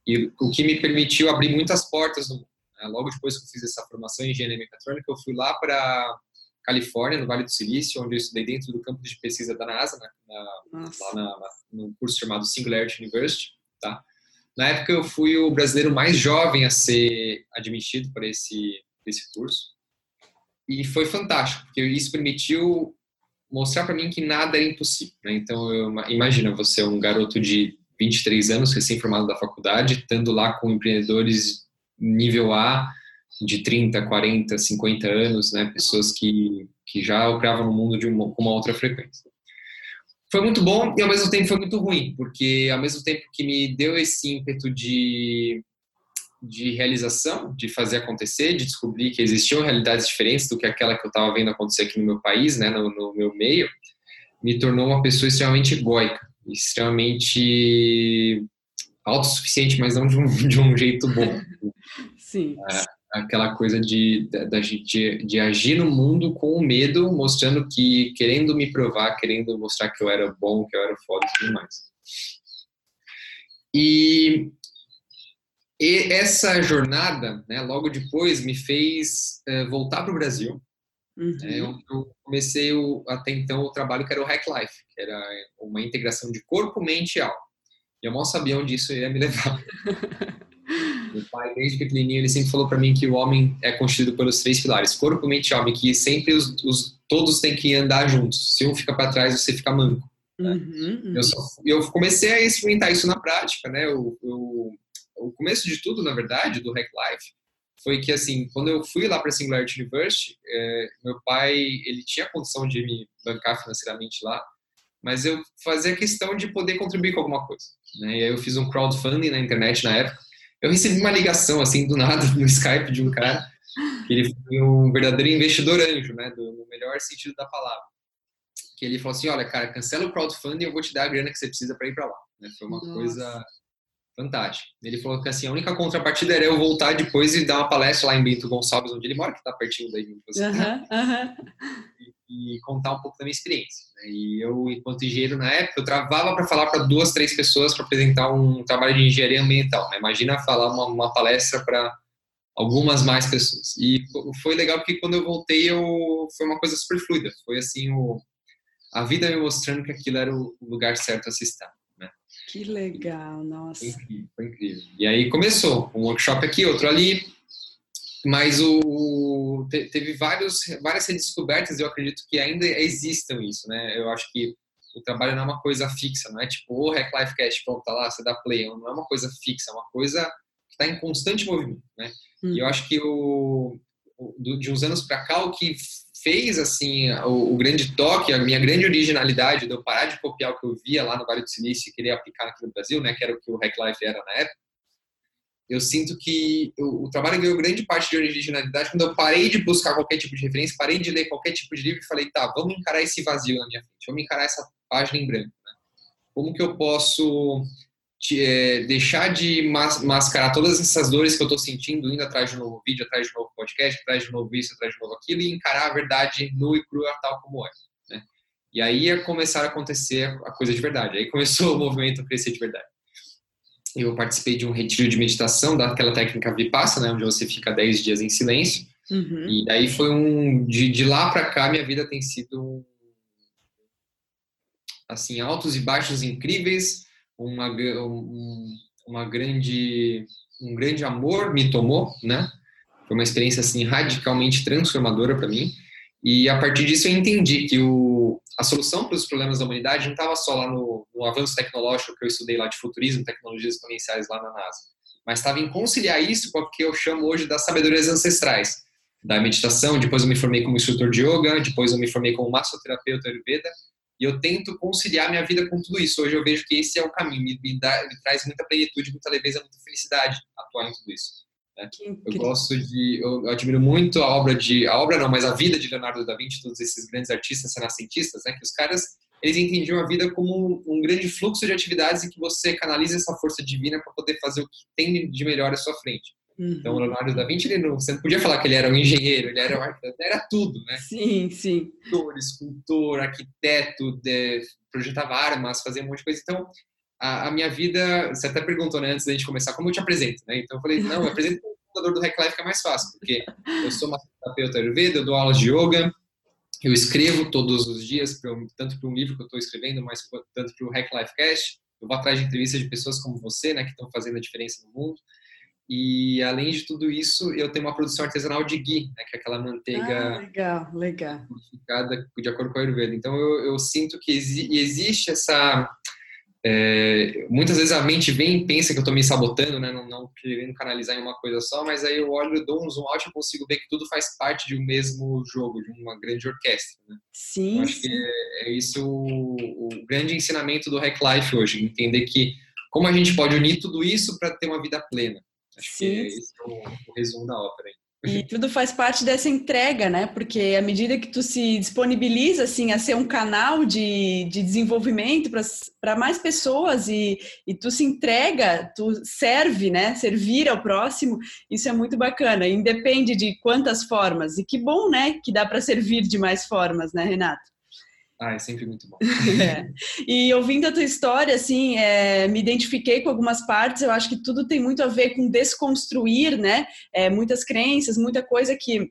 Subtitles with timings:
[0.06, 2.88] e o que me permitiu abrir muitas portas no, né?
[2.88, 6.18] logo depois que eu fiz essa formação em engenharia mecatrônica eu fui lá para
[6.66, 9.96] Califórnia no Vale do Silício onde eu estudei dentro do campo de pesquisa da NASA
[9.98, 14.02] na, na, lá na, na, no curso chamado Singularity University tá?
[14.56, 19.66] Na época eu fui o brasileiro mais jovem a ser admitido para esse esse curso.
[20.68, 22.92] E foi fantástico porque isso permitiu
[23.48, 25.34] mostrar para mim que nada era impossível né?
[25.34, 30.54] então eu, imagina você é um garoto de 23 anos, recém-formado da faculdade, estando lá
[30.54, 31.66] com empreendedores
[31.98, 32.92] nível A,
[33.40, 38.30] de 30, 40, 50 anos, né, pessoas que, que já operavam no mundo de uma,
[38.32, 39.30] com uma outra frequência.
[40.30, 43.44] Foi muito bom e ao mesmo tempo foi muito ruim, porque ao mesmo tempo que
[43.44, 45.62] me deu esse ímpeto de,
[46.42, 51.06] de realização, de fazer acontecer, de descobrir que existiam realidades diferentes do que aquela que
[51.06, 53.68] eu estava vendo acontecer aqui no meu país, né, no, no meu meio,
[54.42, 58.44] me tornou uma pessoa extremamente egóica extremamente
[59.04, 61.40] autossuficiente, mas não de um, de um jeito bom.
[62.18, 62.56] Sim.
[62.70, 62.84] É,
[63.18, 68.70] aquela coisa de, de, de, de, agir no mundo com medo, mostrando que, querendo me
[68.70, 71.74] provar, querendo mostrar que eu era bom, que eu era foda e tudo mais.
[73.74, 74.50] E,
[75.80, 80.60] e essa jornada, né, logo depois, me fez uh, voltar para o Brasil
[81.16, 81.38] Uhum.
[81.42, 85.00] É, eu, eu, comecei o, até então o trabalho que era o Hack Life, que
[85.00, 85.18] era
[85.58, 87.34] uma integração de corpo, mente e alma.
[88.02, 89.58] E eu mal sabia onde isso ia me levar.
[91.16, 94.42] Meu pai, desde pequenininho, ele sempre falou para mim que o homem é constituído pelos
[94.42, 98.56] três pilares: corpo, mente e alma, que sempre os, os todos têm que andar juntos.
[98.56, 100.08] Se um fica para trás, você fica manco.
[100.38, 100.52] Né?
[100.52, 101.16] Uhum, uhum.
[101.16, 103.88] Eu, só, eu, comecei a experimentar isso na prática, né?
[103.88, 104.16] O,
[105.36, 107.32] começo de tudo, na verdade, do Hack Life,
[107.82, 112.02] foi que assim, quando eu fui lá para a Singularity University, é, meu pai ele
[112.04, 114.42] tinha condição de me bancar financeiramente lá,
[115.02, 117.64] mas eu fazia questão de poder contribuir com alguma coisa.
[118.00, 118.18] Né?
[118.18, 120.18] E aí eu fiz um crowdfunding na internet na época.
[120.62, 123.46] Eu recebi uma ligação assim do nada no Skype de um cara
[124.06, 127.84] que ele foi um verdadeiro investidor anjo, né, do, no melhor sentido da palavra.
[128.78, 131.30] Que ele falou assim, olha, cara, cancela o crowdfunding, eu vou te dar a grana
[131.30, 132.18] que você precisa para ir para lá.
[132.40, 132.48] Né?
[132.58, 132.92] Foi uma Nossa.
[132.92, 133.44] coisa
[134.16, 134.68] fantástico.
[134.82, 138.08] Ele falou que assim, a única contrapartida era eu voltar depois e dar uma palestra
[138.08, 140.42] lá em Bento Gonçalves, onde ele mora, que está pertinho daí de você,
[142.00, 143.84] e, e, contar um pouco da minha experiência.
[143.96, 144.10] Né?
[144.10, 147.84] E eu, enquanto engenheiro na época, eu travava para falar para duas, três pessoas para
[147.84, 149.88] apresentar um trabalho de engenharia ambiental.
[149.90, 149.98] Né?
[149.98, 151.92] Imagina falar uma, uma palestra para
[152.56, 153.76] algumas mais pessoas.
[153.78, 154.04] E
[154.42, 157.30] foi legal porque quando eu voltei, eu, foi uma coisa super fluida.
[157.44, 158.20] Foi assim, o,
[158.92, 161.70] a vida me mostrando que aquilo era o lugar certo a se estar.
[162.48, 163.80] Que legal, nossa.
[163.80, 164.82] Foi incrível, foi incrível.
[164.98, 167.26] E aí começou, um workshop aqui, outro ali.
[168.26, 173.96] Mas o, teve vários, várias redescobertas, eu acredito que ainda existam isso, né?
[173.96, 174.52] Eu acho que
[174.96, 177.84] o trabalho não é uma coisa fixa, não é tipo, o Hack Life Cash, pronto,
[177.84, 180.86] tá lá, você dá play, não é uma coisa fixa, é uma coisa que está
[180.86, 182.10] em constante movimento, né?
[182.42, 182.54] Hum.
[182.54, 183.78] E eu acho que o,
[184.18, 185.76] o de uns anos para cá, o que
[186.20, 190.50] fez assim o, o, grande toque, a minha grande originalidade de eu parar de copiar
[190.50, 193.00] o que eu via lá no Vale do Silício e querer aplicar aqui no Brasil,
[193.00, 194.65] né, que era o que o Hack Life era na época,
[195.68, 199.94] eu sinto que o, trabalho ganhou grande parte de originalidade quando eu parei de buscar
[199.94, 202.74] qualquer tipo de referência, parei de ler qualquer tipo de livro e falei, tá, vamos
[202.78, 205.48] encarar esse vazio na minha frente, vamos encarar essa página em branco.
[205.48, 205.72] Né?
[206.32, 207.64] Como que eu posso
[208.20, 212.50] te, é, deixar de mas, mascarar todas essas dores que eu estou sentindo, indo atrás
[212.50, 214.94] de um novo vídeo, atrás de um novo podcast, atrás de um novo isso, atrás
[214.94, 217.70] de um novo aquilo, e encarar a verdade nua e crua tal como é.
[218.10, 218.22] Né?
[218.72, 221.18] E aí ia começar a acontecer a coisa de verdade.
[221.18, 222.86] Aí começou o movimento a crescer de verdade
[224.02, 228.02] eu participei de um retiro de meditação daquela técnica Vipassana, né, onde você fica 10
[228.02, 228.86] dias em silêncio.
[229.10, 229.48] Uhum.
[229.48, 230.64] E daí foi um.
[230.64, 232.84] De, de lá para cá, minha vida tem sido.
[235.08, 237.04] Assim, altos e baixos incríveis,
[237.38, 238.74] uma, um,
[239.06, 240.26] uma grande.
[240.60, 242.50] Um grande amor me tomou, né?
[243.06, 245.72] Foi uma experiência, assim, radicalmente transformadora para mim.
[246.24, 248.15] E a partir disso eu entendi que o,
[248.58, 252.14] a solução para os problemas da humanidade não estava só lá no, no, avanço tecnológico
[252.16, 254.78] que eu estudei lá de futurismo, tecnologias exponenciais lá na NASA,
[255.26, 258.76] mas estava em conciliar isso com o que eu chamo hoje das sabedorias ancestrais,
[259.22, 259.98] da meditação.
[259.98, 263.70] Depois eu me formei como instrutor de yoga, depois eu me formei como massoterapeuta ayurveda,
[264.18, 266.22] e eu tento conciliar minha vida com tudo isso.
[266.22, 269.28] Hoje eu vejo que esse é o caminho, me, dá, me traz muita plenitude, muita
[269.28, 271.45] leveza, muita felicidade atuar em tudo isso.
[271.76, 271.90] Né?
[272.26, 275.78] Eu gosto de, eu, admiro muito a obra de, a obra não, mas a vida
[275.78, 278.52] de Leonardo da Vinci, todos esses grandes artistas renascentistas, né?
[278.52, 279.04] Que os caras
[279.42, 283.36] eles entendiam a vida como um grande fluxo de atividades em que você canaliza essa
[283.36, 286.34] força divina para poder fazer o que tem de melhor à sua frente.
[286.58, 286.72] Uhum.
[286.72, 289.50] Então, Leonardo da Vinci, ele não, você não podia falar que ele era um engenheiro,
[289.50, 290.96] ele era um arquiteto, era tudo, né?
[290.96, 291.90] Sim, sim.
[292.02, 296.40] Pintor, escultor, arquiteto, de, projetava armas, fazia um monte de coisa.
[296.42, 296.66] Então,
[297.18, 300.00] a, a, minha vida, você até perguntou né, antes da gente começar, como eu te
[300.00, 300.58] apresento, né?
[300.58, 303.18] Então eu falei, não, eu apresento como fundador do Hack Life que é mais fácil,
[303.18, 303.44] porque
[303.84, 306.12] eu sou uma terapeuta ayurveda, eu dou aulas de yoga,
[306.82, 308.40] eu escrevo todos os dias,
[308.76, 310.20] tanto para um livro que eu estou escrevendo, mas
[310.54, 313.72] tanto para o Hack Life Cast, eu vou atrás de entrevistas de pessoas como você,
[313.72, 315.18] né, que estão fazendo a diferença no mundo.
[315.88, 319.40] E além de tudo isso, eu tenho uma produção artesanal de ghee, né, que é
[319.40, 321.46] aquela manteiga ah, legal, legal.
[321.48, 323.14] modificada de acordo com a Ayurveda.
[323.14, 325.88] Então eu, eu sinto que exi existe essa
[326.64, 329.92] é, muitas vezes a mente vem e pensa que eu estou me sabotando, né?
[329.92, 333.06] Não, não, querendo canalizar em uma coisa só, mas aí eu olho, dou um zoom
[333.08, 336.48] out e consigo ver que tudo faz parte de um mesmo jogo, de uma grande
[336.48, 337.00] orquestra.
[337.08, 337.16] Né?
[337.32, 337.76] Sim.
[337.76, 342.22] Eu acho que é, é isso o, o, grande ensinamento do Hack Life hoje, entender
[342.22, 342.54] que
[342.90, 345.40] como a gente pode unir tudo isso para ter uma vida plena.
[345.78, 346.10] Acho Sim.
[346.10, 346.78] que esse é o,
[347.10, 347.88] o resumo da ópera.
[347.88, 347.94] Aí.
[348.28, 350.26] E tudo faz parte dessa entrega, né?
[350.26, 355.50] Porque à medida que tu se disponibiliza assim a ser um canal de, de desenvolvimento
[356.00, 360.14] para mais pessoas e, e tu se entrega, tu serve, né?
[360.14, 361.38] Servir ao próximo,
[361.70, 362.66] isso é muito bacana.
[362.66, 364.58] Independe de quantas formas.
[364.58, 365.40] E que bom, né?
[365.44, 367.75] Que dá para servir de mais formas, né, Renato?
[368.38, 369.18] Ah, é sempre muito bom.
[369.62, 369.88] é.
[370.26, 374.02] E ouvindo a tua história, assim, é, me identifiquei com algumas partes.
[374.02, 376.86] Eu acho que tudo tem muito a ver com desconstruir, né?
[377.14, 379.10] É, muitas crenças, muita coisa que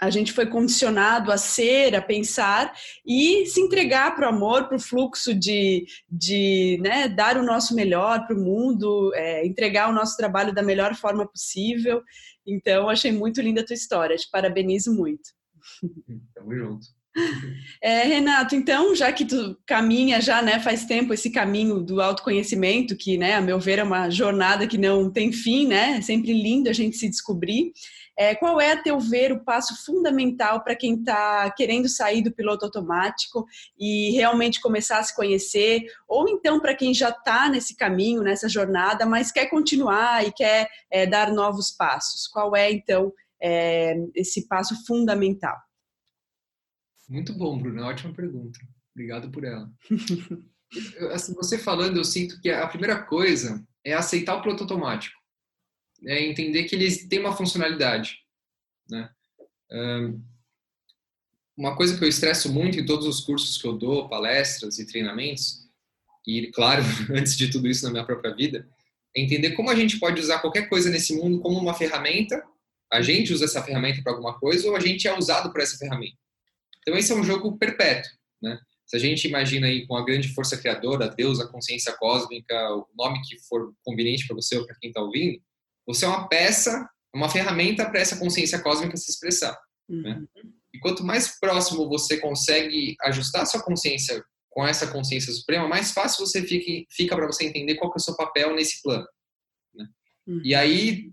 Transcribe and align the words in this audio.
a 0.00 0.08
gente 0.08 0.32
foi 0.32 0.46
condicionado 0.46 1.30
a 1.30 1.36
ser, 1.36 1.94
a 1.94 2.00
pensar 2.00 2.72
e 3.04 3.44
se 3.46 3.60
entregar 3.60 4.14
para 4.16 4.30
o 4.30 4.34
amor, 4.34 4.66
para 4.66 4.76
o 4.76 4.80
fluxo 4.80 5.34
de, 5.34 5.84
de 6.08 6.78
né, 6.80 7.06
dar 7.06 7.36
o 7.36 7.44
nosso 7.44 7.74
melhor 7.74 8.26
para 8.26 8.34
o 8.34 8.40
mundo, 8.40 9.12
é, 9.14 9.46
entregar 9.46 9.90
o 9.90 9.92
nosso 9.92 10.16
trabalho 10.16 10.54
da 10.54 10.62
melhor 10.62 10.94
forma 10.94 11.26
possível. 11.26 12.02
Então, 12.46 12.88
achei 12.88 13.12
muito 13.12 13.42
linda 13.42 13.60
a 13.60 13.66
tua 13.66 13.74
história. 13.74 14.16
Te 14.16 14.28
parabenizo 14.30 14.94
muito. 14.94 15.30
Tamo 16.34 16.54
junto. 16.54 16.99
É, 17.82 18.02
Renato, 18.02 18.54
então, 18.54 18.94
já 18.94 19.10
que 19.10 19.24
tu 19.24 19.56
caminha 19.64 20.20
já, 20.20 20.42
né, 20.42 20.60
faz 20.60 20.84
tempo 20.84 21.14
esse 21.14 21.30
caminho 21.30 21.80
do 21.80 22.00
autoconhecimento, 22.00 22.94
que, 22.94 23.16
né, 23.16 23.36
a 23.36 23.40
meu 23.40 23.58
ver, 23.58 23.78
é 23.78 23.82
uma 23.82 24.10
jornada 24.10 24.66
que 24.66 24.76
não 24.76 25.10
tem 25.10 25.32
fim, 25.32 25.66
né, 25.66 25.96
é 25.96 26.02
sempre 26.02 26.32
lindo 26.32 26.68
a 26.68 26.74
gente 26.74 26.96
se 26.98 27.08
descobrir. 27.08 27.72
É, 28.18 28.34
qual 28.34 28.60
é, 28.60 28.72
a 28.72 28.82
teu 28.82 29.00
ver, 29.00 29.32
o 29.32 29.42
passo 29.42 29.74
fundamental 29.82 30.62
para 30.62 30.76
quem 30.76 30.96
está 30.96 31.50
querendo 31.52 31.88
sair 31.88 32.20
do 32.20 32.30
piloto 32.30 32.66
automático 32.66 33.46
e 33.78 34.10
realmente 34.10 34.60
começar 34.60 34.98
a 34.98 35.02
se 35.02 35.16
conhecer? 35.16 35.86
Ou 36.06 36.28
então 36.28 36.60
para 36.60 36.74
quem 36.74 36.92
já 36.92 37.08
está 37.08 37.48
nesse 37.48 37.74
caminho, 37.74 38.22
nessa 38.22 38.46
jornada, 38.46 39.06
mas 39.06 39.32
quer 39.32 39.46
continuar 39.46 40.26
e 40.26 40.32
quer 40.32 40.68
é, 40.90 41.06
dar 41.06 41.32
novos 41.32 41.70
passos? 41.70 42.28
Qual 42.28 42.54
é, 42.54 42.70
então, 42.70 43.10
é, 43.42 43.94
esse 44.14 44.46
passo 44.46 44.74
fundamental? 44.84 45.56
Muito 47.10 47.34
bom, 47.34 47.58
Bruno. 47.58 47.82
Ótima 47.82 48.14
pergunta. 48.14 48.60
Obrigado 48.94 49.30
por 49.30 49.44
ela. 49.44 49.68
assim, 51.12 51.34
você 51.34 51.58
falando, 51.58 51.96
eu 51.96 52.04
sinto 52.04 52.40
que 52.40 52.48
a 52.48 52.66
primeira 52.68 53.02
coisa 53.02 53.66
é 53.84 53.92
aceitar 53.92 54.36
o 54.36 54.42
piloto 54.42 54.62
automático. 54.62 55.18
É 56.06 56.24
entender 56.24 56.64
que 56.64 56.76
eles 56.76 57.08
têm 57.08 57.18
uma 57.18 57.36
funcionalidade. 57.36 58.18
Né? 58.88 59.10
uma 61.56 61.76
coisa 61.76 61.96
que 61.96 62.02
eu 62.02 62.08
estresso 62.08 62.52
muito 62.52 62.80
em 62.80 62.86
todos 62.86 63.06
os 63.06 63.20
cursos 63.20 63.60
que 63.60 63.68
eu 63.68 63.76
dou, 63.76 64.08
palestras 64.08 64.78
e 64.78 64.86
treinamentos, 64.86 65.68
e 66.26 66.50
claro, 66.50 66.82
antes 67.14 67.36
de 67.36 67.50
tudo 67.50 67.68
isso 67.68 67.84
na 67.84 67.90
minha 67.90 68.04
própria 68.04 68.34
vida, 68.34 68.66
é 69.14 69.20
entender 69.20 69.52
como 69.52 69.70
a 69.70 69.74
gente 69.74 69.98
pode 70.00 70.20
usar 70.20 70.40
qualquer 70.40 70.68
coisa 70.68 70.90
nesse 70.90 71.14
mundo 71.14 71.40
como 71.40 71.58
uma 71.58 71.74
ferramenta. 71.74 72.42
A 72.90 73.02
gente 73.02 73.32
usa 73.32 73.44
essa 73.44 73.62
ferramenta 73.62 74.02
para 74.02 74.12
alguma 74.12 74.38
coisa 74.38 74.68
ou 74.68 74.74
a 74.74 74.80
gente 74.80 75.06
é 75.06 75.16
usado 75.16 75.52
por 75.52 75.60
essa 75.60 75.76
ferramenta. 75.76 76.16
Então 76.80 76.96
esse 76.96 77.12
é 77.12 77.14
um 77.14 77.24
jogo 77.24 77.56
perpétuo, 77.58 78.10
né? 78.42 78.58
Se 78.86 78.96
a 78.96 78.98
gente 78.98 79.28
imagina 79.28 79.68
aí 79.68 79.86
com 79.86 79.96
a 79.96 80.04
grande 80.04 80.34
força 80.34 80.56
criadora, 80.56 81.08
Deus, 81.08 81.38
a 81.38 81.46
consciência 81.46 81.96
cósmica, 81.96 82.54
o 82.74 82.88
nome 82.98 83.20
que 83.22 83.38
for 83.48 83.72
conveniente 83.84 84.26
para 84.26 84.34
você 84.34 84.58
ou 84.58 84.66
para 84.66 84.76
quem 84.80 84.90
está 84.90 85.00
ouvindo, 85.00 85.40
você 85.86 86.04
é 86.04 86.08
uma 86.08 86.28
peça 86.28 86.88
uma 87.14 87.28
ferramenta 87.28 87.88
para 87.88 88.00
essa 88.00 88.16
consciência 88.16 88.60
cósmica 88.60 88.96
se 88.96 89.10
expressar. 89.10 89.58
Uhum. 89.88 90.02
Né? 90.02 90.24
E 90.72 90.78
quanto 90.78 91.04
mais 91.04 91.38
próximo 91.38 91.88
você 91.88 92.18
consegue 92.18 92.96
ajustar 93.02 93.46
sua 93.46 93.62
consciência 93.62 94.22
com 94.48 94.66
essa 94.66 94.86
consciência 94.86 95.32
suprema, 95.32 95.68
mais 95.68 95.92
fácil 95.92 96.26
você 96.26 96.42
fica, 96.42 96.86
fica 96.90 97.16
para 97.16 97.26
você 97.26 97.44
entender 97.44 97.76
qual 97.76 97.92
é 97.92 97.96
o 97.96 98.00
seu 98.00 98.16
papel 98.16 98.54
nesse 98.54 98.82
plano. 98.82 99.06
Né? 99.74 99.88
Uhum. 100.26 100.40
E 100.44 100.54
aí, 100.54 101.12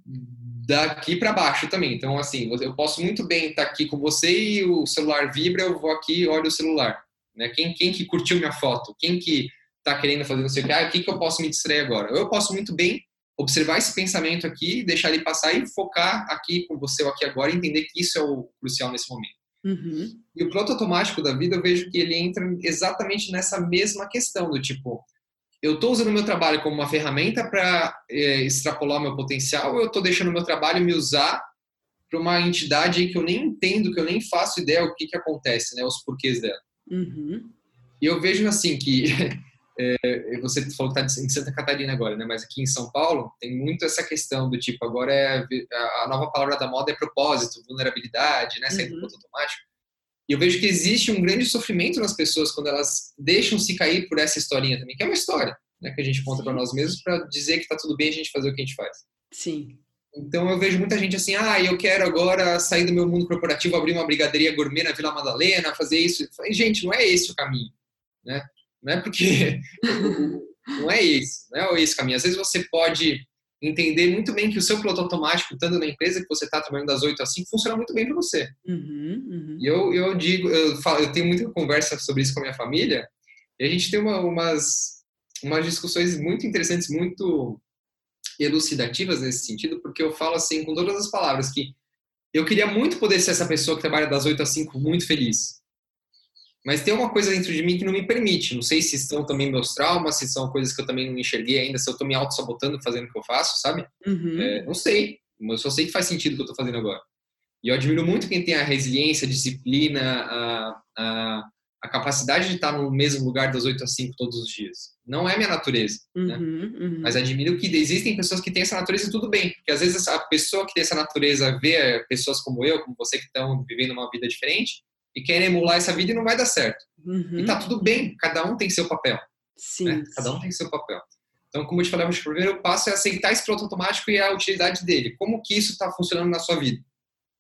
daqui 0.68 1.16
para 1.16 1.32
baixo 1.32 1.70
também. 1.70 1.94
Então, 1.94 2.20
assim, 2.20 2.52
eu 2.62 2.76
posso 2.76 3.02
muito 3.02 3.26
bem 3.26 3.52
estar 3.52 3.64
aqui 3.64 3.86
com 3.86 3.98
você 3.98 4.30
e 4.30 4.66
o 4.66 4.86
celular 4.86 5.32
vibra, 5.32 5.64
eu 5.64 5.80
vou 5.80 5.92
aqui 5.92 6.24
e 6.24 6.28
olho 6.28 6.48
o 6.48 6.52
celular. 6.52 7.02
Né? 7.34 7.48
Quem, 7.50 7.74
quem 7.74 7.94
que 7.94 8.06
curtiu 8.06 8.38
minha 8.38 8.52
foto? 8.52 8.94
Quem 9.00 9.18
que 9.18 9.48
está 9.78 9.98
querendo 9.98 10.26
fazer 10.26 10.42
não 10.42 10.50
sei 10.50 10.64
o 10.64 10.66
que? 10.66 10.74
Ah, 10.74 10.86
o 10.86 10.92
que, 10.92 11.04
que 11.04 11.10
eu 11.10 11.18
posso 11.18 11.42
me 11.42 11.50
distrair 11.50 11.80
agora? 11.80 12.12
Eu 12.12 12.28
posso 12.30 12.52
muito 12.52 12.76
bem 12.76 13.02
observar 13.40 13.78
esse 13.78 13.96
pensamento 13.96 14.46
aqui, 14.46 14.84
deixar 14.84 15.10
ele 15.10 15.24
passar 15.24 15.54
e 15.54 15.66
focar 15.70 16.26
aqui 16.30 16.66
com 16.68 16.78
você 16.78 17.04
ou 17.04 17.10
aqui 17.10 17.24
agora 17.24 17.52
e 17.52 17.56
entender 17.56 17.86
que 17.86 18.02
isso 18.02 18.18
é 18.18 18.22
o 18.22 18.50
crucial 18.60 18.92
nesse 18.92 19.10
momento. 19.10 19.38
Uhum. 19.64 20.20
E 20.36 20.44
o 20.44 20.50
piloto 20.50 20.74
automático 20.74 21.22
da 21.22 21.34
vida, 21.34 21.56
eu 21.56 21.62
vejo 21.62 21.90
que 21.90 21.98
ele 21.98 22.16
entra 22.16 22.44
exatamente 22.62 23.32
nessa 23.32 23.62
mesma 23.62 24.08
questão 24.10 24.50
do 24.50 24.62
tipo, 24.62 25.02
eu 25.68 25.76
estou 25.76 25.92
usando 25.92 26.08
o 26.08 26.12
meu 26.12 26.24
trabalho 26.24 26.62
como 26.62 26.76
uma 26.76 26.88
ferramenta 26.88 27.48
para 27.50 27.96
é, 28.10 28.42
extrapolar 28.42 29.00
o 29.00 29.02
meu 29.02 29.16
potencial 29.16 29.74
ou 29.74 29.82
eu 29.82 29.88
estou 29.88 30.02
deixando 30.02 30.30
o 30.30 30.34
meu 30.34 30.44
trabalho 30.44 30.84
me 30.84 30.94
usar 30.94 31.44
para 32.10 32.20
uma 32.20 32.40
entidade 32.40 33.08
que 33.08 33.18
eu 33.18 33.24
nem 33.24 33.44
entendo, 33.44 33.94
que 33.94 34.00
eu 34.00 34.06
nem 34.06 34.22
faço 34.22 34.62
ideia 34.62 34.84
o 34.84 34.96
que, 34.96 35.08
que 35.08 35.18
acontece, 35.18 35.76
né, 35.76 35.84
os 35.84 36.02
porquês 36.04 36.42
dela. 36.42 36.60
Uhum. 36.90 37.50
E 38.02 38.06
eu 38.06 38.22
vejo 38.22 38.48
assim 38.48 38.78
que 38.78 39.06
é, 39.78 40.40
você 40.40 40.62
falou 40.72 40.94
que 40.94 41.00
está 41.00 41.22
em 41.22 41.30
Santa 41.30 41.52
Catarina 41.52 41.92
agora, 41.92 42.16
né? 42.16 42.26
Mas 42.26 42.44
aqui 42.44 42.62
em 42.62 42.66
São 42.66 42.90
Paulo 42.92 43.32
tem 43.40 43.58
muito 43.58 43.84
essa 43.84 44.04
questão 44.04 44.50
do 44.50 44.58
tipo 44.58 44.86
agora 44.86 45.14
é 45.14 45.46
a 46.04 46.08
nova 46.08 46.32
palavra 46.32 46.58
da 46.58 46.68
moda 46.68 46.92
é 46.92 46.96
propósito, 46.96 47.64
vulnerabilidade, 47.68 48.60
né? 48.62 48.70
Sair 48.70 48.90
uhum. 48.90 48.96
do 48.96 49.02
ponto 49.02 49.16
automático. 49.16 49.67
E 50.28 50.34
eu 50.34 50.40
vejo 50.40 50.60
que 50.60 50.66
existe 50.66 51.12
um 51.12 51.22
grande 51.22 51.46
sofrimento 51.46 52.00
nas 52.00 52.14
pessoas 52.14 52.52
quando 52.52 52.68
elas 52.68 53.14
deixam 53.18 53.58
se 53.58 53.76
cair 53.76 54.08
por 54.10 54.20
essa 54.20 54.38
historinha 54.38 54.78
também, 54.78 54.96
que 54.96 55.04
é 55.04 55.06
uma 55.06 55.14
história, 55.14 55.56
né? 55.82 55.92
Que 55.92 56.02
a 56.02 56.04
gente 56.04 56.24
conta 56.24 56.44
para 56.44 56.54
nós 56.54 56.74
mesmos 56.74 57.02
para 57.02 57.20
dizer 57.28 57.58
que 57.58 57.64
está 57.64 57.78
tudo 57.78 57.96
bem 57.96 58.10
a 58.10 58.14
gente 58.14 58.32
fazer 58.32 58.50
o 58.50 58.56
que 58.56 58.62
a 58.62 58.66
gente 58.66 58.76
faz. 58.76 58.98
Sim. 59.32 59.78
Então 60.16 60.50
eu 60.50 60.58
vejo 60.58 60.80
muita 60.80 60.98
gente 60.98 61.16
assim, 61.16 61.36
ah, 61.36 61.62
eu 61.62 61.78
quero 61.78 62.06
agora 62.06 62.60
sair 62.60 62.86
do 62.86 62.94
meu 62.94 63.08
mundo 63.08 63.28
corporativo, 63.28 63.76
abrir 63.76 63.94
uma 63.94 64.06
brigaderia 64.06 64.56
gourmet 64.56 64.84
na 64.84 64.92
Vila 64.92 65.14
Madalena, 65.14 65.76
fazer 65.76 66.00
isso. 66.00 66.28
Gente, 66.50 66.86
não 66.86 66.94
é 66.94 67.06
esse 67.06 67.32
o 67.32 67.36
caminho, 67.36 67.70
né? 68.26 68.44
Não 68.82 68.94
é 68.94 69.02
porque 69.02 69.62
não 70.68 70.92
é 70.92 71.04
esse, 71.04 71.46
não 71.52 71.76
é 71.76 71.82
esse 71.82 71.96
caminho. 71.96 72.18
Às 72.18 72.24
vezes 72.24 72.38
você 72.38 72.66
pode 72.70 73.26
entender 73.62 74.12
muito 74.12 74.34
bem 74.34 74.52
que 74.52 74.58
o 74.58 74.62
seu 74.62 74.80
piloto 74.80 75.02
automático, 75.02 75.54
estando 75.54 75.80
na 75.80 75.86
empresa 75.86 76.22
que 76.22 76.28
você 76.28 76.46
está 76.46 76.62
trabalhando 76.62 76.90
das 76.90 77.02
8 77.02 77.22
às 77.22 77.34
5, 77.34 77.50
funciona 77.50 77.76
muito 77.76 77.94
bem 77.94 78.06
para 78.06 78.16
você. 78.16 78.50
Uhum, 78.68 79.26
uhum. 79.28 79.58
E 79.60 79.66
eu, 79.66 79.94
eu 79.94 80.16
digo, 80.16 80.50
eu, 80.50 80.80
falo, 80.82 81.04
eu 81.04 81.12
tenho 81.12 81.26
muita 81.26 81.50
conversa 81.52 81.98
sobre 82.00 82.22
isso 82.22 82.34
com 82.34 82.40
a 82.42 82.44
minha 82.44 82.54
família, 82.54 83.08
e 83.60 83.66
a 83.66 83.70
gente 83.70 83.90
tem 83.90 84.00
uma, 84.00 84.20
umas, 84.20 85.04
umas 85.44 85.66
discussões 85.66 86.20
muito 86.20 86.46
interessantes, 86.46 86.90
muito 86.90 87.60
elucidativas 88.40 89.22
nesse 89.22 89.46
sentido, 89.46 89.82
porque 89.82 90.04
eu 90.04 90.12
falo 90.12 90.36
assim 90.36 90.64
com 90.64 90.76
todas 90.76 90.96
as 90.96 91.10
palavras 91.10 91.52
que 91.52 91.74
eu 92.34 92.46
queria 92.46 92.68
muito 92.68 92.98
poder 92.98 93.20
ser 93.20 93.32
essa 93.32 93.48
pessoa 93.48 93.76
que 93.76 93.82
trabalha 93.82 94.08
das 94.08 94.26
8 94.26 94.44
às 94.44 94.50
5 94.50 94.80
muito 94.80 95.08
feliz. 95.08 95.60
Mas 96.68 96.84
tem 96.84 96.94
uma 96.94 97.10
coisa 97.10 97.32
dentro 97.32 97.54
de 97.54 97.64
mim 97.64 97.78
que 97.78 97.86
não 97.86 97.94
me 97.94 98.06
permite. 98.06 98.54
Não 98.54 98.62
sei 98.62 98.82
se 98.82 98.98
são 99.00 99.26
também 99.26 99.50
meus 99.50 99.74
traumas, 99.74 100.18
se 100.18 100.28
são 100.28 100.52
coisas 100.52 100.76
que 100.76 100.82
eu 100.82 100.86
também 100.86 101.10
não 101.10 101.18
enxerguei 101.18 101.60
ainda, 101.60 101.78
se 101.78 101.90
eu 101.90 101.94
estou 101.94 102.06
me 102.06 102.14
auto-sabotando 102.14 102.78
fazendo 102.84 103.06
o 103.06 103.10
que 103.10 103.18
eu 103.18 103.24
faço, 103.24 103.62
sabe? 103.62 103.88
Uhum. 104.06 104.42
É, 104.42 104.66
não 104.66 104.74
sei. 104.74 105.18
Eu 105.40 105.58
só 105.58 105.70
sei 105.70 105.86
que 105.86 105.94
faz 105.94 106.08
sentido 106.08 106.34
o 106.34 106.36
que 106.36 106.42
eu 106.42 106.46
estou 106.52 106.58
fazendo 106.58 106.78
agora. 106.78 107.00
E 107.64 107.70
eu 107.70 107.76
admiro 107.76 108.06
muito 108.06 108.28
quem 108.28 108.44
tem 108.44 108.54
a 108.54 108.66
resiliência, 108.66 109.26
a 109.26 109.30
disciplina, 109.30 110.02
a, 110.02 110.82
a, 110.98 111.44
a, 111.86 111.88
capacidade 111.88 112.50
de 112.50 112.56
estar 112.56 112.74
no 112.74 112.92
mesmo 112.92 113.24
lugar 113.24 113.50
das 113.50 113.64
8 113.64 113.86
às 113.86 113.94
5 113.94 114.16
todos 114.18 114.38
os 114.38 114.50
dias. 114.50 114.90
Não 115.06 115.28
é 115.28 115.38
minha 115.38 115.48
natureza, 115.48 116.00
né? 116.14 116.36
uhum, 116.36 116.58
né? 116.58 116.86
uhum. 116.86 117.00
Mas 117.00 117.16
admiro 117.16 117.58
que 117.58 117.74
existem 117.78 118.18
pessoas 118.18 118.42
que 118.42 118.52
têm 118.52 118.64
essa 118.64 118.76
natureza 118.76 119.08
e 119.08 119.12
tudo 119.12 119.30
bem. 119.30 119.54
Porque 119.54 119.72
às 119.72 119.80
vezes 119.80 120.06
a 120.10 120.20
pessoa 120.20 120.68
que 120.68 120.74
tem 120.74 120.82
essa 120.82 120.96
natureza 120.96 121.58
vê 121.62 122.06
pessoas 122.10 122.42
como 122.42 122.66
eu, 122.66 122.84
como 122.84 122.94
você, 122.98 123.18
que 123.18 123.24
estão 123.24 123.64
vivendo 123.66 123.92
uma 123.92 124.10
vida 124.12 124.28
diferente, 124.28 124.86
e 125.18 125.24
querem 125.24 125.48
emular 125.48 125.78
essa 125.78 125.92
vida 125.92 126.12
e 126.12 126.16
não 126.16 126.24
vai 126.24 126.38
dar 126.38 126.46
certo. 126.46 126.86
Uhum. 127.04 127.40
E 127.40 127.46
tá 127.46 127.58
tudo 127.58 127.82
bem, 127.82 128.16
cada 128.18 128.46
um 128.46 128.56
tem 128.56 128.70
seu 128.70 128.88
papel. 128.88 129.18
Sim. 129.58 129.86
Né? 129.86 130.04
Cada 130.16 130.32
um 130.32 130.40
tem 130.40 130.52
seu 130.52 130.70
papel. 130.70 131.02
Então, 131.50 131.66
como 131.66 131.82
eu 131.82 131.86
te 131.86 131.90
falei, 131.90 132.06
o 132.06 132.24
primeiro 132.24 132.62
passo 132.62 132.92
é 132.92 132.94
aceitar 132.94 133.32
esse 133.32 133.44
piloto 133.44 133.64
automático 133.64 134.12
e 134.12 134.20
a 134.20 134.32
utilidade 134.32 134.86
dele. 134.86 135.16
Como 135.18 135.42
que 135.44 135.58
isso 135.58 135.72
está 135.72 135.92
funcionando 135.92 136.30
na 136.30 136.38
sua 136.38 136.60
vida? 136.60 136.80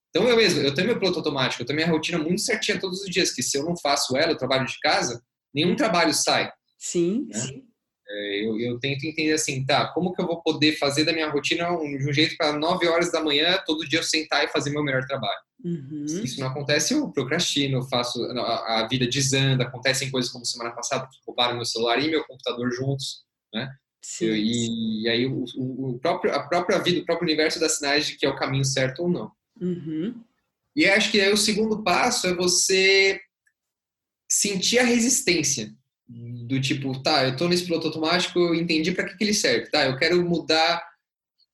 Então, 0.09 0.27
eu 0.27 0.35
mesmo, 0.35 0.61
eu 0.61 0.73
tenho 0.73 0.87
meu 0.87 0.97
piloto 0.97 1.19
automático, 1.19 1.61
eu 1.61 1.67
tenho 1.67 1.77
minha 1.77 1.91
rotina 1.91 2.17
muito 2.17 2.41
certinha 2.41 2.79
todos 2.79 3.01
os 3.03 3.09
dias, 3.11 3.31
que 3.31 3.43
se 3.43 3.55
eu 3.55 3.63
não 3.63 3.77
faço 3.77 4.17
ela, 4.17 4.31
eu 4.31 4.37
trabalho 4.37 4.65
de 4.65 4.79
casa, 4.79 5.21
nenhum 5.53 5.75
trabalho 5.75 6.15
sai. 6.15 6.51
Sim, 6.79 7.27
né? 7.29 7.39
sim. 7.39 7.66
É, 8.09 8.45
eu, 8.45 8.57
eu, 8.59 8.79
tento 8.79 9.03
entender 9.03 9.33
assim, 9.33 9.65
tá, 9.65 9.87
como 9.87 10.13
que 10.13 10.21
eu 10.21 10.25
vou 10.25 10.41
poder 10.41 10.77
fazer 10.77 11.03
da 11.03 11.11
minha 11.11 11.29
rotina 11.29 11.71
um, 11.71 11.97
de 11.97 12.09
um 12.09 12.13
jeito 12.13 12.37
para 12.37 12.53
9 12.53 12.87
horas 12.87 13.11
da 13.11 13.21
manhã, 13.21 13.61
todo 13.65 13.87
dia 13.87 13.99
eu 13.99 14.03
sentar 14.03 14.45
e 14.45 14.47
fazer 14.47 14.69
meu 14.69 14.83
melhor 14.83 15.05
trabalho. 15.05 15.41
Uhum. 15.63 16.07
Se 16.07 16.23
isso 16.23 16.39
não 16.39 16.47
acontece, 16.47 16.93
eu 16.93 17.09
procrastino, 17.11 17.83
faço 17.89 18.23
a, 18.23 18.79
a, 18.79 18.87
vida 18.87 19.05
desanda, 19.07 19.65
acontecem 19.65 20.09
coisas 20.09 20.31
como 20.31 20.45
semana 20.45 20.71
passada, 20.71 21.07
que 21.07 21.19
roubaram 21.25 21.55
meu 21.55 21.65
celular 21.65 21.99
e 21.99 22.09
meu 22.09 22.23
computador 22.23 22.71
juntos, 22.71 23.25
né? 23.53 23.69
Eu, 24.21 24.35
e, 24.35 25.03
e, 25.03 25.09
aí 25.09 25.25
o, 25.25 25.43
o, 25.57 25.99
próprio, 25.99 26.33
a 26.33 26.47
própria 26.47 26.79
vida, 26.79 27.01
o 27.01 27.05
próprio 27.05 27.27
universo 27.27 27.59
dá 27.59 27.67
sinais 27.67 28.07
de 28.07 28.15
que 28.15 28.25
é 28.25 28.29
o 28.29 28.37
caminho 28.37 28.63
certo 28.63 29.01
ou 29.01 29.09
não. 29.09 29.31
Uhum. 29.59 30.23
E 30.73 30.85
acho 30.85 31.11
que 31.11 31.19
aí 31.19 31.33
o 31.33 31.37
segundo 31.37 31.83
passo 31.83 32.27
é 32.27 32.33
você 32.33 33.19
sentir 34.29 34.79
a 34.79 34.83
resistência 34.83 35.73
do 36.07 36.61
tipo, 36.61 37.01
tá, 37.03 37.25
eu 37.25 37.35
tô 37.35 37.47
nesse 37.47 37.65
piloto 37.65 37.87
automático, 37.87 38.39
eu 38.39 38.55
entendi 38.55 38.91
para 38.91 39.05
que, 39.05 39.17
que 39.17 39.23
ele 39.23 39.33
serve, 39.33 39.69
tá, 39.69 39.85
eu 39.85 39.97
quero 39.97 40.23
mudar 40.23 40.81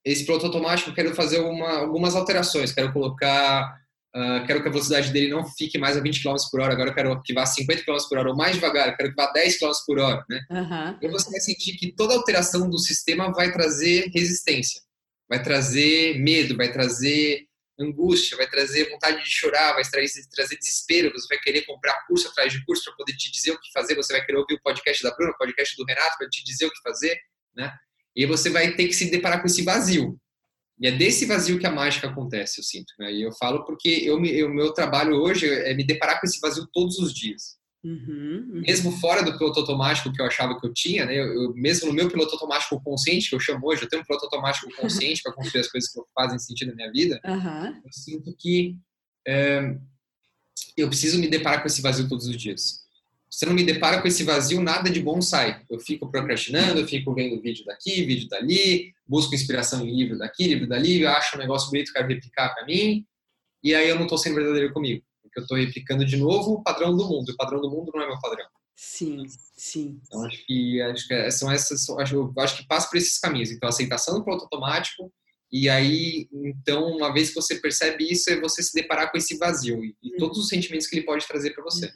esse 0.05 0.25
piloto 0.25 0.45
automático, 0.45 0.89
eu 0.89 0.93
quero 0.93 1.15
fazer 1.15 1.39
uma, 1.39 1.79
algumas 1.79 2.15
alterações, 2.15 2.71
quero 2.71 2.93
colocar, 2.93 3.79
uh, 4.15 4.45
quero 4.45 4.61
que 4.61 4.67
a 4.67 4.71
velocidade 4.71 5.11
dele 5.11 5.31
não 5.31 5.45
fique 5.45 5.77
mais 5.77 5.97
a 5.97 6.01
20 6.01 6.21
km 6.21 6.35
por 6.51 6.61
hora, 6.61 6.73
agora 6.73 6.89
eu 6.89 6.93
quero 6.93 7.21
que 7.23 7.33
vá 7.33 7.45
50 7.45 7.83
km 7.83 7.97
por 8.07 8.17
hora, 8.17 8.29
ou 8.29 8.35
mais 8.35 8.55
devagar, 8.55 8.95
quero 8.95 9.09
que 9.09 9.15
vá 9.15 9.31
10 9.31 9.59
km 9.59 9.71
por 9.87 9.99
hora, 9.99 10.25
né? 10.29 10.41
Uhum. 10.51 10.97
E 11.01 11.07
você 11.07 11.31
vai 11.31 11.39
sentir 11.39 11.73
que 11.77 11.91
toda 11.93 12.13
alteração 12.13 12.69
do 12.69 12.77
sistema 12.77 13.31
vai 13.31 13.51
trazer 13.51 14.11
resistência, 14.13 14.81
vai 15.27 15.41
trazer 15.41 16.19
medo, 16.19 16.55
vai 16.55 16.71
trazer 16.71 17.47
angústia, 17.79 18.37
vai 18.37 18.47
trazer 18.49 18.89
vontade 18.89 19.23
de 19.23 19.29
chorar, 19.29 19.73
vai 19.73 19.83
trazer, 19.83 20.21
trazer 20.29 20.57
desespero, 20.57 21.11
você 21.11 21.27
vai 21.27 21.39
querer 21.39 21.63
comprar 21.65 22.05
curso 22.07 22.27
atrás 22.27 22.51
de 22.51 22.63
curso 22.65 22.83
para 22.85 22.95
poder 22.95 23.13
te 23.13 23.31
dizer 23.31 23.51
o 23.51 23.59
que 23.59 23.71
fazer, 23.71 23.95
você 23.95 24.13
vai 24.13 24.25
querer 24.25 24.37
ouvir 24.37 24.55
o 24.55 24.61
podcast 24.61 25.03
da 25.03 25.11
Bruna, 25.15 25.31
o 25.31 25.37
podcast 25.37 25.75
do 25.75 25.85
Renato 25.85 26.17
para 26.17 26.29
te 26.29 26.43
dizer 26.43 26.65
o 26.65 26.71
que 26.71 26.81
fazer, 26.81 27.19
né? 27.55 27.73
E 28.15 28.25
você 28.25 28.49
vai 28.49 28.75
ter 28.75 28.87
que 28.87 28.93
se 28.93 29.09
deparar 29.09 29.41
com 29.41 29.47
esse 29.47 29.63
vazio. 29.63 30.19
E 30.79 30.87
é 30.87 30.91
desse 30.91 31.25
vazio 31.25 31.59
que 31.59 31.65
a 31.65 31.71
mágica 31.71 32.07
acontece, 32.07 32.59
eu 32.59 32.63
sinto. 32.63 32.93
Né? 32.99 33.13
E 33.13 33.21
eu 33.23 33.31
falo 33.33 33.65
porque 33.65 33.89
eu, 33.89 34.17
o 34.17 34.53
meu 34.53 34.73
trabalho 34.73 35.15
hoje 35.15 35.49
é 35.49 35.73
me 35.73 35.85
deparar 35.85 36.19
com 36.19 36.27
esse 36.27 36.39
vazio 36.39 36.67
todos 36.71 36.99
os 36.99 37.13
dias. 37.13 37.57
Uhum, 37.83 38.49
uhum. 38.53 38.61
Mesmo 38.61 38.93
fora 38.93 39.21
do 39.21 39.37
piloto 39.37 39.59
automático 39.59 40.11
que 40.11 40.21
eu 40.21 40.25
achava 40.25 40.57
que 40.57 40.65
eu 40.65 40.73
tinha, 40.73 41.05
né? 41.05 41.19
Eu, 41.19 41.25
eu, 41.33 41.53
mesmo 41.53 41.87
no 41.87 41.93
meu 41.93 42.09
piloto 42.09 42.33
automático 42.33 42.81
consciente, 42.81 43.29
que 43.29 43.35
eu 43.35 43.39
chamo 43.41 43.67
hoje, 43.67 43.83
eu 43.83 43.89
tenho 43.89 44.01
um 44.01 44.05
piloto 44.05 44.25
automático 44.25 44.71
consciente 44.79 45.21
para 45.21 45.33
construir 45.33 45.61
as 45.61 45.67
coisas 45.67 45.91
que 45.91 45.99
fazem 46.15 46.39
sentido 46.39 46.69
na 46.69 46.75
minha 46.75 46.91
vida, 46.91 47.19
uhum. 47.25 47.81
eu 47.83 47.91
sinto 47.91 48.33
que 48.39 48.77
é, 49.27 49.75
eu 50.77 50.87
preciso 50.87 51.19
me 51.19 51.27
deparar 51.27 51.61
com 51.61 51.67
esse 51.67 51.81
vazio 51.81 52.07
todos 52.07 52.25
os 52.25 52.37
dias. 52.37 52.83
Se 53.29 53.45
eu 53.45 53.49
não 53.49 53.55
me 53.55 53.63
depara 53.63 54.01
com 54.01 54.07
esse 54.07 54.23
vazio, 54.23 54.61
nada 54.61 54.89
de 54.89 55.01
bom 55.01 55.19
sai. 55.19 55.63
Eu 55.67 55.79
fico 55.79 56.09
procrastinando, 56.09 56.79
eu 56.79 56.87
fico 56.87 57.13
vendo 57.13 57.41
vídeo 57.41 57.65
daqui, 57.65 58.05
vídeo 58.05 58.29
dali, 58.29 58.93
busco 59.07 59.33
inspiração 59.33 59.85
em 59.85 59.93
livro 59.93 60.17
daqui, 60.19 60.47
livro 60.47 60.67
dali, 60.67 61.05
acho 61.05 61.35
um 61.35 61.39
negócio 61.39 61.69
bonito, 61.69 61.91
quero 61.91 62.07
replicar 62.07 62.53
para 62.53 62.65
mim, 62.65 63.03
e 63.61 63.73
aí 63.73 63.89
eu 63.89 63.95
não 63.95 64.03
estou 64.03 64.17
sendo 64.17 64.35
verdadeiro 64.35 64.71
comigo 64.71 65.03
porque 65.33 65.39
eu 65.39 65.43
estou 65.43 65.57
replicando 65.57 66.05
de 66.05 66.17
novo 66.17 66.53
o 66.53 66.63
padrão 66.63 66.95
do 66.95 67.07
mundo. 67.07 67.29
O 67.29 67.35
padrão 67.35 67.59
do 67.59 67.69
mundo 67.69 67.91
não 67.93 68.03
é 68.03 68.07
meu 68.07 68.19
padrão. 68.19 68.45
Sim, 68.75 69.25
sim. 69.55 69.99
Então 70.05 70.25
acho 70.25 70.45
que 70.45 70.81
acho 70.81 71.07
que 71.07 71.31
são 71.31 71.51
essas, 71.51 71.89
acho, 71.89 72.33
acho 72.37 72.57
que 72.57 72.67
passa 72.67 72.89
por 72.89 72.97
esses 72.97 73.19
caminhos. 73.19 73.51
Então 73.51 73.69
aceitação 73.69 74.15
do 74.15 74.23
piloto 74.23 74.43
automático 74.43 75.11
e 75.55 75.69
aí, 75.69 76.27
então, 76.33 76.87
uma 76.87 77.13
vez 77.13 77.29
que 77.29 77.35
você 77.35 77.53
percebe 77.53 78.11
isso, 78.11 78.27
é 78.31 78.41
você 78.41 78.63
se 78.63 78.73
deparar 78.73 79.11
com 79.11 79.19
esse 79.19 79.37
vazio 79.37 79.85
e, 79.85 79.95
e 80.03 80.17
todos 80.17 80.39
os 80.39 80.47
sentimentos 80.47 80.87
que 80.87 80.95
ele 80.95 81.05
pode 81.05 81.27
trazer 81.27 81.51
para 81.51 81.63
você. 81.63 81.91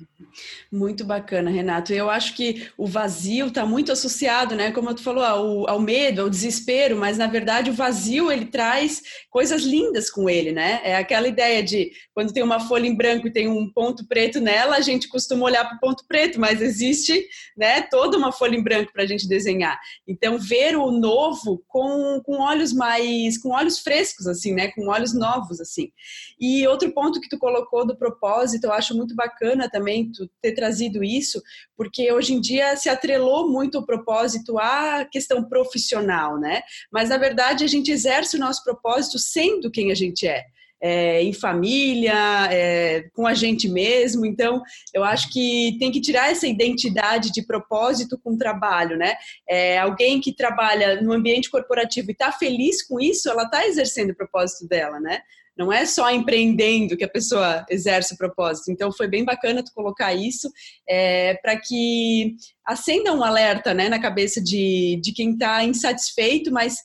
Muito 0.71 1.03
bacana, 1.03 1.49
Renato. 1.49 1.91
Eu 1.91 2.07
acho 2.07 2.35
que 2.35 2.67
o 2.77 2.85
vazio 2.85 3.47
está 3.47 3.65
muito 3.65 3.91
associado, 3.91 4.55
né? 4.55 4.71
Como 4.71 4.93
tu 4.93 5.01
falou, 5.01 5.23
ao, 5.23 5.67
ao, 5.67 5.79
medo, 5.79 6.21
ao 6.21 6.29
desespero, 6.29 6.95
mas 6.97 7.17
na 7.17 7.25
verdade 7.25 7.71
o 7.71 7.73
vazio 7.73 8.31
ele 8.31 8.45
traz 8.45 9.01
coisas 9.31 9.63
lindas 9.63 10.11
com 10.11 10.29
ele, 10.29 10.51
né? 10.51 10.79
É 10.83 10.95
aquela 10.95 11.27
ideia 11.27 11.63
de 11.63 11.91
quando 12.13 12.31
tem 12.31 12.43
uma 12.43 12.59
folha 12.59 12.85
em 12.85 12.95
branco 12.95 13.27
e 13.27 13.33
tem 13.33 13.47
um 13.47 13.71
ponto 13.73 14.07
preto 14.07 14.39
nela, 14.39 14.75
a 14.75 14.81
gente 14.81 15.07
costuma 15.07 15.45
olhar 15.45 15.65
para 15.65 15.77
o 15.77 15.79
ponto 15.79 16.05
preto, 16.07 16.39
mas 16.39 16.61
existe, 16.61 17.27
né? 17.57 17.81
Toda 17.81 18.19
uma 18.19 18.31
folha 18.31 18.55
em 18.55 18.63
branco 18.63 18.93
para 18.93 19.01
a 19.01 19.07
gente 19.07 19.27
desenhar. 19.27 19.79
Então, 20.07 20.37
ver 20.37 20.77
o 20.77 20.91
novo 20.91 21.63
com, 21.67 22.21
com 22.23 22.39
olhos 22.39 22.71
mais 22.71 23.39
com 23.47 23.53
olhos 23.53 23.79
frescos, 23.79 24.27
assim, 24.27 24.53
né? 24.53 24.67
Com 24.71 24.89
olhos 24.89 25.13
novos, 25.13 25.61
assim. 25.61 25.89
E 26.37 26.67
outro 26.67 26.91
ponto 26.91 27.21
que 27.21 27.29
tu 27.29 27.37
colocou 27.37 27.87
do 27.87 27.95
propósito, 27.97 28.65
eu 28.65 28.73
acho 28.73 28.93
muito 28.93 29.15
bacana 29.15 29.69
também 29.69 30.11
tu 30.11 30.29
ter 30.41 30.51
trazido 30.51 31.01
isso, 31.01 31.41
porque 31.77 32.11
hoje 32.11 32.33
em 32.33 32.41
dia 32.41 32.75
se 32.75 32.89
atrelou 32.89 33.49
muito 33.49 33.79
o 33.79 33.85
propósito 33.85 34.59
à 34.59 35.05
questão 35.05 35.47
profissional, 35.47 36.37
né? 36.37 36.61
Mas 36.91 37.07
na 37.07 37.17
verdade 37.17 37.63
a 37.63 37.67
gente 37.67 37.89
exerce 37.89 38.35
o 38.35 38.39
nosso 38.39 38.61
propósito 38.65 39.17
sendo 39.17 39.71
quem 39.71 39.91
a 39.91 39.95
gente 39.95 40.27
é 40.27 40.43
é, 40.81 41.23
em 41.23 41.33
família, 41.33 42.47
é, 42.51 43.09
com 43.13 43.25
a 43.25 43.33
gente 43.33 43.67
mesmo. 43.67 44.25
Então, 44.25 44.61
eu 44.93 45.03
acho 45.03 45.31
que 45.31 45.75
tem 45.79 45.91
que 45.91 46.01
tirar 46.01 46.31
essa 46.31 46.47
identidade 46.47 47.31
de 47.31 47.45
propósito 47.45 48.19
com 48.23 48.33
o 48.33 48.37
trabalho, 48.37 48.97
né? 48.97 49.15
É, 49.47 49.79
alguém 49.79 50.21
que 50.21 50.33
trabalha 50.33 51.01
no 51.01 51.13
ambiente 51.13 51.49
corporativo 51.49 52.09
e 52.09 52.13
está 52.13 52.31
feliz 52.31 52.85
com 52.85 52.99
isso, 52.99 53.29
ela 53.29 53.43
está 53.43 53.65
exercendo 53.65 54.11
o 54.11 54.15
propósito 54.15 54.67
dela, 54.67 54.99
né? 54.99 55.19
Não 55.57 55.73
é 55.73 55.87
só 55.87 56.11
empreendendo 56.11 56.95
que 56.95 57.03
a 57.03 57.09
pessoa 57.09 57.65
exerce 57.67 58.13
o 58.13 58.17
propósito. 58.17 58.71
Então, 58.71 58.91
foi 58.91 59.07
bem 59.07 59.25
bacana 59.25 59.63
tu 59.63 59.73
colocar 59.73 60.13
isso 60.13 60.51
é, 60.87 61.33
para 61.41 61.59
que 61.59 62.35
acenda 62.63 63.11
um 63.11 63.23
alerta 63.23 63.73
né, 63.73 63.89
na 63.89 63.99
cabeça 63.99 64.39
de, 64.39 64.99
de 65.01 65.11
quem 65.13 65.31
está 65.31 65.63
insatisfeito, 65.63 66.51
mas 66.51 66.77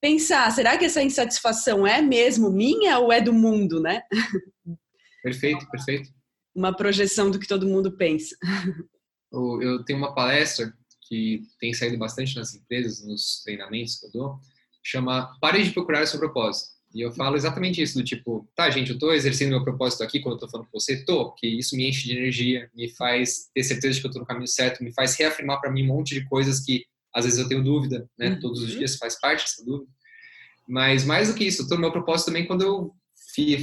pensar, 0.00 0.50
será 0.52 0.76
que 0.76 0.84
essa 0.84 1.02
insatisfação 1.02 1.86
é 1.86 2.00
mesmo 2.00 2.50
minha 2.50 2.98
ou 2.98 3.12
é 3.12 3.20
do 3.20 3.32
mundo, 3.32 3.80
né? 3.80 4.02
Perfeito, 5.22 5.68
perfeito. 5.70 6.10
Uma 6.54 6.74
projeção 6.74 7.30
do 7.30 7.38
que 7.38 7.48
todo 7.48 7.66
mundo 7.66 7.96
pensa. 7.96 8.36
Eu 9.32 9.84
tenho 9.84 9.98
uma 9.98 10.14
palestra 10.14 10.72
que 11.08 11.42
tem 11.60 11.72
saído 11.72 11.98
bastante 11.98 12.36
nas 12.36 12.54
empresas, 12.54 13.04
nos 13.04 13.42
treinamentos 13.42 13.98
que 13.98 14.06
eu 14.06 14.12
dou, 14.12 14.40
chama 14.82 15.36
Pare 15.40 15.62
de 15.62 15.72
procurar 15.72 16.02
o 16.02 16.06
seu 16.06 16.18
propósito. 16.18 16.76
E 16.94 17.00
eu 17.02 17.12
falo 17.12 17.36
exatamente 17.36 17.82
isso, 17.82 17.98
do 17.98 18.04
tipo, 18.04 18.48
tá, 18.54 18.70
gente, 18.70 18.92
eu 18.92 18.98
tô 18.98 19.12
exercendo 19.12 19.50
meu 19.50 19.62
propósito 19.62 20.02
aqui 20.02 20.20
quando 20.20 20.36
eu 20.36 20.40
tô 20.40 20.48
falando 20.48 20.66
com 20.70 20.80
você, 20.80 21.04
tô, 21.04 21.32
que 21.32 21.46
isso 21.46 21.76
me 21.76 21.88
enche 21.88 22.04
de 22.04 22.16
energia, 22.16 22.70
me 22.74 22.88
faz 22.88 23.50
ter 23.52 23.64
certeza 23.64 23.94
de 23.94 24.00
que 24.00 24.06
eu 24.06 24.12
tô 24.12 24.20
no 24.20 24.24
caminho 24.24 24.46
certo, 24.46 24.82
me 24.82 24.92
faz 24.94 25.14
reafirmar 25.14 25.60
para 25.60 25.70
mim 25.70 25.82
um 25.82 25.88
monte 25.88 26.14
de 26.14 26.24
coisas 26.24 26.60
que 26.60 26.86
às 27.16 27.24
vezes 27.24 27.40
eu 27.40 27.48
tenho 27.48 27.64
dúvida, 27.64 28.06
né? 28.18 28.28
Uhum. 28.28 28.40
Todos 28.40 28.62
os 28.62 28.70
dias 28.70 28.96
faz 28.96 29.18
parte 29.18 29.42
dessa 29.42 29.64
dúvida. 29.64 29.90
Mas 30.68 31.02
mais 31.02 31.28
do 31.28 31.34
que 31.34 31.44
isso, 31.44 31.62
eu 31.62 31.68
tô 31.68 31.74
no 31.76 31.80
meu 31.80 31.90
propósito 31.90 32.26
também 32.26 32.46
quando 32.46 32.60
eu 32.60 32.92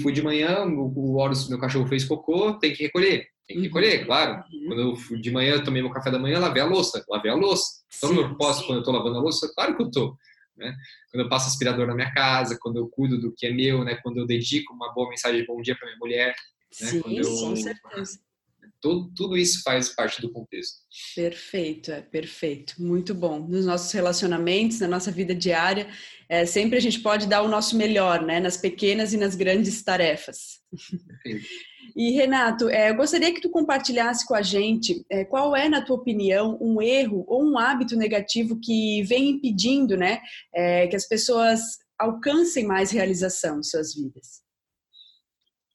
fui 0.01 0.11
de 0.11 0.23
manhã, 0.23 0.65
o 0.65 1.15
Horus, 1.15 1.47
meu 1.47 1.59
cachorro 1.59 1.87
fez 1.87 2.03
cocô, 2.03 2.53
tem 2.53 2.73
que 2.73 2.83
recolher. 2.83 3.27
Tem 3.47 3.57
que 3.57 3.57
uhum. 3.57 3.63
recolher, 3.63 4.05
claro. 4.05 4.43
Uhum. 4.51 4.67
Quando 4.67 4.81
eu 4.81 4.95
fui 4.95 5.21
de 5.21 5.29
manhã, 5.29 5.53
eu 5.53 5.63
tomei 5.63 5.83
meu 5.83 5.91
café 5.91 6.09
da 6.09 6.17
manhã, 6.17 6.39
lavei 6.39 6.63
a 6.63 6.65
louça. 6.65 7.05
Lavei 7.07 7.29
a 7.29 7.35
louça. 7.35 7.83
Estou 7.91 8.09
no 8.09 8.15
meu 8.15 8.25
propósito 8.29 8.65
quando 8.65 8.79
eu 8.79 8.83
tô 8.83 8.91
lavando 8.91 9.17
a 9.17 9.21
louça? 9.21 9.51
Claro 9.53 9.77
que 9.77 9.83
eu 9.83 9.91
tô. 9.91 10.17
Né? 10.57 10.75
Quando 11.11 11.23
eu 11.23 11.29
passo 11.29 11.47
aspirador 11.47 11.85
na 11.85 11.93
minha 11.93 12.11
casa, 12.11 12.57
quando 12.59 12.77
eu 12.77 12.87
cuido 12.87 13.19
do 13.19 13.31
que 13.35 13.45
é 13.45 13.51
meu, 13.51 13.83
né? 13.83 13.95
Quando 14.01 14.17
eu 14.17 14.25
dedico 14.25 14.73
uma 14.73 14.91
boa 14.93 15.09
mensagem 15.09 15.41
de 15.41 15.47
bom 15.47 15.61
dia 15.61 15.75
para 15.75 15.87
minha 15.87 15.99
mulher. 15.99 16.29
Né? 16.81 16.87
Sim, 16.87 17.01
eu, 17.07 17.25
com 17.25 17.55
certeza 17.55 18.19
tudo, 18.83 19.09
tudo 19.15 19.37
isso 19.37 19.63
faz 19.63 19.87
parte 19.87 20.21
do 20.21 20.29
contexto. 20.29 20.81
Perfeito, 21.15 21.89
é 21.89 22.01
perfeito. 22.01 22.75
Muito 22.77 23.15
bom. 23.15 23.39
Nos 23.39 23.65
nossos 23.65 23.89
relacionamentos, 23.93 24.81
na 24.81 24.89
nossa 24.89 25.09
vida 25.09 25.33
diária, 25.33 25.87
é, 26.27 26.45
sempre 26.45 26.77
a 26.77 26.81
gente 26.81 26.99
pode 26.99 27.25
dar 27.25 27.41
o 27.43 27.47
nosso 27.47 27.77
melhor, 27.77 28.21
né? 28.21 28.41
Nas 28.41 28.57
pequenas 28.57 29.13
e 29.13 29.17
nas 29.17 29.35
grandes 29.35 29.81
tarefas. 29.81 30.59
Perfeito. 31.23 31.47
E 31.95 32.11
Renato, 32.13 32.69
é, 32.69 32.89
eu 32.89 32.95
gostaria 32.95 33.31
que 33.31 33.41
tu 33.41 33.51
compartilhasse 33.51 34.25
com 34.25 34.33
a 34.33 34.41
gente 34.41 35.05
é, 35.11 35.23
qual 35.23 35.55
é, 35.55 35.69
na 35.69 35.79
tua 35.79 35.97
opinião, 35.97 36.57
um 36.59 36.81
erro 36.81 37.23
ou 37.27 37.43
um 37.43 37.55
hábito 37.55 37.95
negativo 37.95 38.59
que 38.59 39.03
vem 39.03 39.29
impedindo, 39.29 39.95
né, 39.95 40.19
é, 40.55 40.87
que 40.87 40.95
as 40.95 41.07
pessoas 41.07 41.61
alcancem 41.99 42.65
mais 42.65 42.89
realização 42.89 43.59
em 43.59 43.63
suas 43.63 43.93
vidas. 43.93 44.42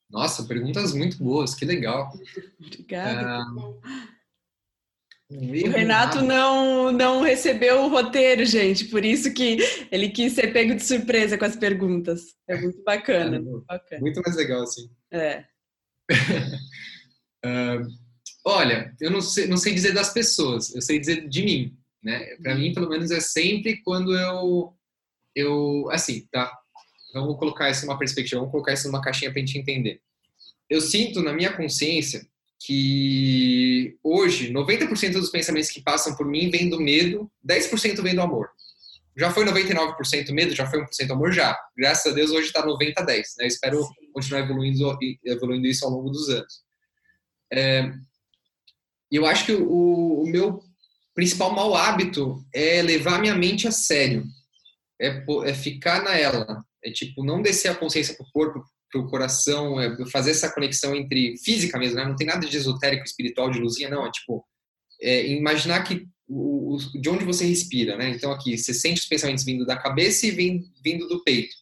Nossa, 0.09 0.43
perguntas 0.43 0.93
muito 0.93 1.17
boas, 1.17 1.53
que 1.53 1.65
legal. 1.65 2.11
Obrigada. 2.59 3.45
Um 3.53 3.79
o 5.31 5.69
Renato 5.69 6.23
não, 6.23 6.91
não 6.91 7.21
recebeu 7.21 7.83
o 7.83 7.87
roteiro, 7.87 8.43
gente, 8.45 8.85
por 8.85 9.05
isso 9.05 9.31
que 9.31 9.59
ele 9.91 10.09
quis 10.09 10.33
ser 10.33 10.51
pego 10.51 10.73
de 10.73 10.83
surpresa 10.83 11.37
com 11.37 11.45
as 11.45 11.55
perguntas. 11.55 12.33
É 12.47 12.59
muito 12.59 12.83
bacana. 12.83 13.35
É, 13.35 13.39
muito, 13.39 13.65
bacana. 13.67 14.01
muito 14.01 14.21
mais 14.25 14.35
legal, 14.35 14.63
assim. 14.63 14.89
É. 15.11 15.45
uh, 17.45 17.87
olha, 18.43 18.91
eu 18.99 19.11
não 19.11 19.21
sei, 19.21 19.45
não 19.45 19.57
sei 19.57 19.71
dizer 19.75 19.93
das 19.93 20.11
pessoas, 20.11 20.73
eu 20.73 20.81
sei 20.81 20.99
dizer 20.99 21.29
de 21.29 21.43
mim. 21.43 21.77
Né? 22.01 22.35
Para 22.41 22.55
mim, 22.55 22.73
pelo 22.73 22.89
menos, 22.89 23.11
é 23.11 23.19
sempre 23.19 23.83
quando 23.83 24.17
eu, 24.17 24.73
eu. 25.35 25.87
Assim, 25.91 26.27
tá? 26.31 26.51
Vamos 27.13 27.37
colocar 27.37 27.69
isso 27.69 27.85
numa 27.85 27.97
perspectiva, 27.97 28.39
vamos 28.39 28.51
colocar 28.51 28.73
isso 28.73 28.87
numa 28.87 29.01
caixinha 29.01 29.31
para 29.31 29.41
a 29.41 29.45
gente 29.45 29.57
entender. 29.57 30.01
Eu 30.69 30.81
sinto 30.81 31.21
na 31.21 31.33
minha 31.33 31.51
consciência 31.51 32.27
que 32.59 33.97
hoje 34.03 34.51
90% 34.51 35.13
dos 35.13 35.29
pensamentos 35.29 35.71
que 35.71 35.81
passam 35.81 36.15
por 36.15 36.27
mim 36.27 36.49
vêm 36.49 36.69
do 36.69 36.79
medo, 36.79 37.31
10% 37.47 38.01
vem 38.01 38.13
do 38.13 38.21
amor. 38.21 38.49
Já 39.17 39.31
foi 39.31 39.43
99% 39.45 40.31
medo, 40.31 40.53
já 40.53 40.67
foi 40.67 40.81
1% 40.81 41.11
amor, 41.11 41.31
já. 41.31 41.57
Graças 41.75 42.11
a 42.11 42.15
Deus 42.15 42.31
hoje 42.31 42.47
está 42.47 42.65
90 42.65 43.01
a 43.01 43.05
10. 43.05 43.35
Né? 43.39 43.47
espero 43.47 43.81
Sim. 43.81 43.89
continuar 44.13 44.41
evoluindo, 44.41 44.97
evoluindo 45.25 45.67
isso 45.67 45.85
ao 45.85 45.91
longo 45.91 46.09
dos 46.09 46.29
anos. 46.29 46.61
É, 47.51 47.91
eu 49.11 49.25
acho 49.25 49.45
que 49.45 49.53
o, 49.53 50.21
o 50.21 50.27
meu 50.27 50.61
principal 51.15 51.51
mau 51.53 51.75
hábito 51.75 52.45
é 52.53 52.81
levar 52.81 53.19
minha 53.19 53.35
mente 53.35 53.67
a 53.67 53.71
sério. 53.71 54.23
É, 55.01 55.23
é 55.45 55.53
ficar 55.53 56.03
na 56.03 56.15
ela. 56.15 56.63
É 56.83 56.91
tipo, 56.91 57.23
não 57.23 57.41
descer 57.41 57.69
a 57.69 57.75
consciência 57.75 58.15
pro 58.15 58.25
corpo, 58.31 58.63
pro 58.91 59.07
coração, 59.07 59.79
é 59.79 59.95
fazer 60.09 60.31
essa 60.31 60.51
conexão 60.51 60.95
entre 60.95 61.35
física 61.43 61.77
mesmo, 61.77 61.97
né? 61.97 62.05
Não 62.05 62.15
tem 62.15 62.27
nada 62.27 62.45
de 62.47 62.57
esotérico, 62.57 63.03
espiritual, 63.03 63.49
de 63.51 63.59
luzinha, 63.59 63.89
não. 63.89 64.05
É 64.05 64.11
tipo, 64.11 64.45
é, 65.01 65.27
imaginar 65.27 65.83
que 65.83 66.07
o, 66.27 66.75
o, 66.75 67.01
de 67.01 67.09
onde 67.09 67.25
você 67.25 67.45
respira, 67.45 67.97
né? 67.97 68.09
Então 68.09 68.31
aqui, 68.31 68.57
você 68.57 68.73
sente 68.73 69.01
os 69.01 69.07
pensamentos 69.07 69.43
vindo 69.43 69.65
da 69.65 69.77
cabeça 69.77 70.25
e 70.25 70.31
vindo, 70.31 70.65
vindo 70.83 71.07
do 71.07 71.23
peito. 71.23 71.53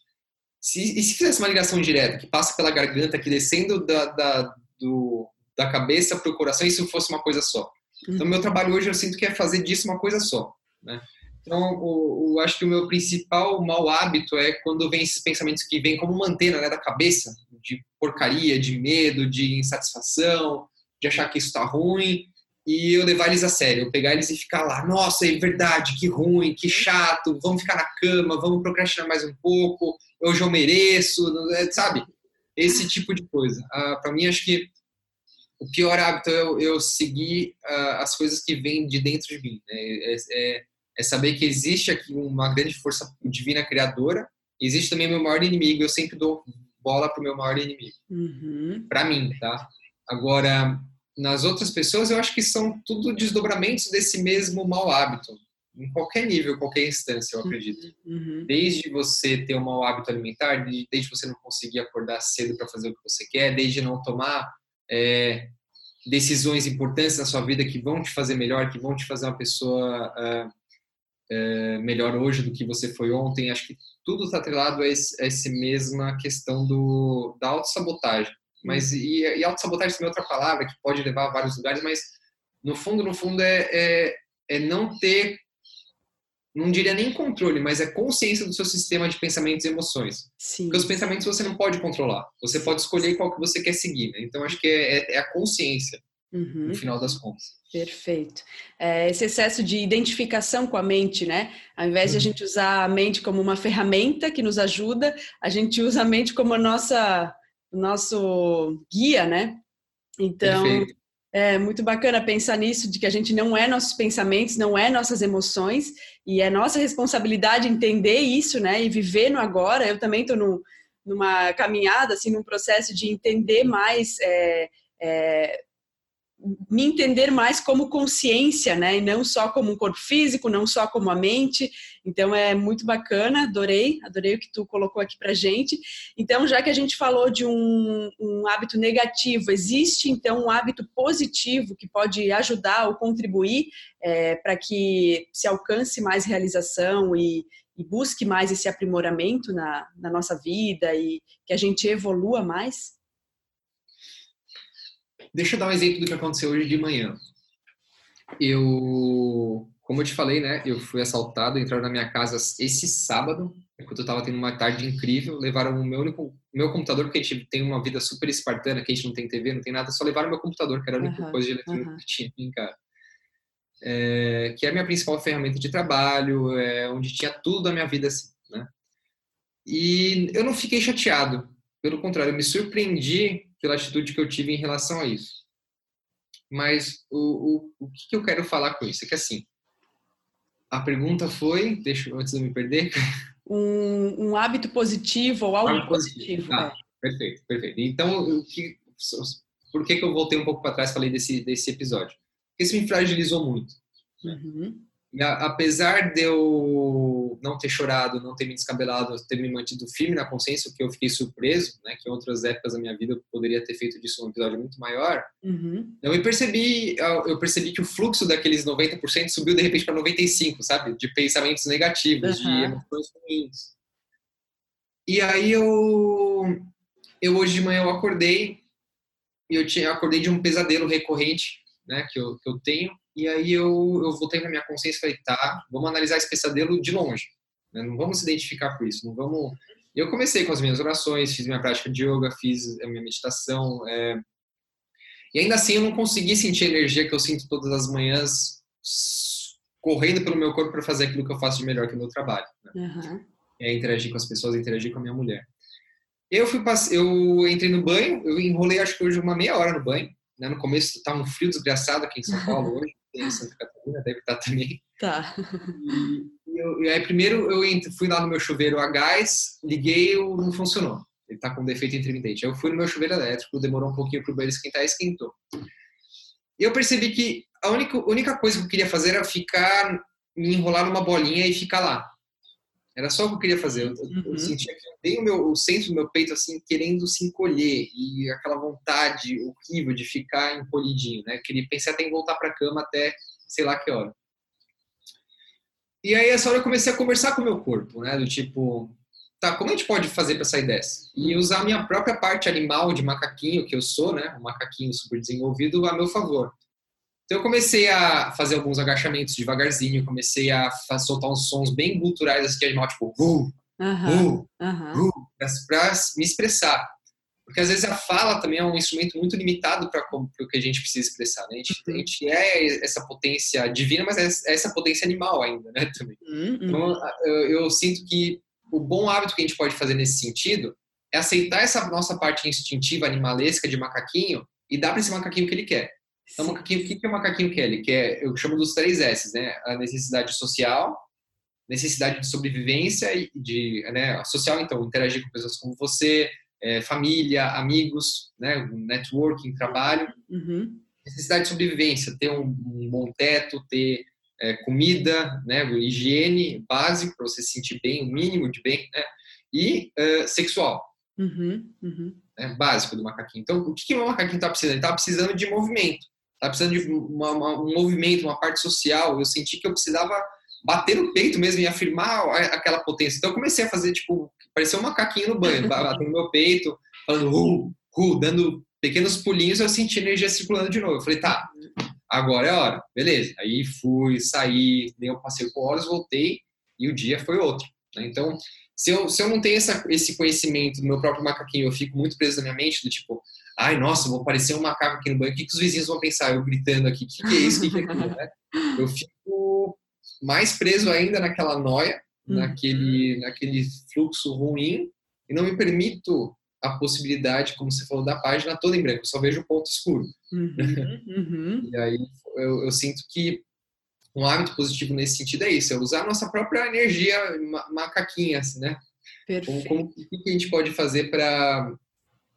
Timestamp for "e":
0.99-1.03, 22.65-22.95, 24.29-24.35, 78.91-79.21, 79.21-79.43, 89.65-89.69, 116.25-116.41, 118.81-118.89, 128.97-129.01, 147.15-147.45, 147.75-147.83, 150.93-151.21, 179.65-180.31, 200.89-200.93, 225.07-225.21, 229.49-229.55, 233.17-233.27, 234.99-235.01, 245.33-245.39, 266.47-266.59, 266.83-266.89, 276.59-276.63, 281.45-281.53, 287.93-288.29, 296.03-296.15, 301.15-301.35, 334.69-334.77, 343.15-343.31, 359.53-359.93, 371.61-371.67, 386.79-386.89, 405.29-405.33, 411.71-411.77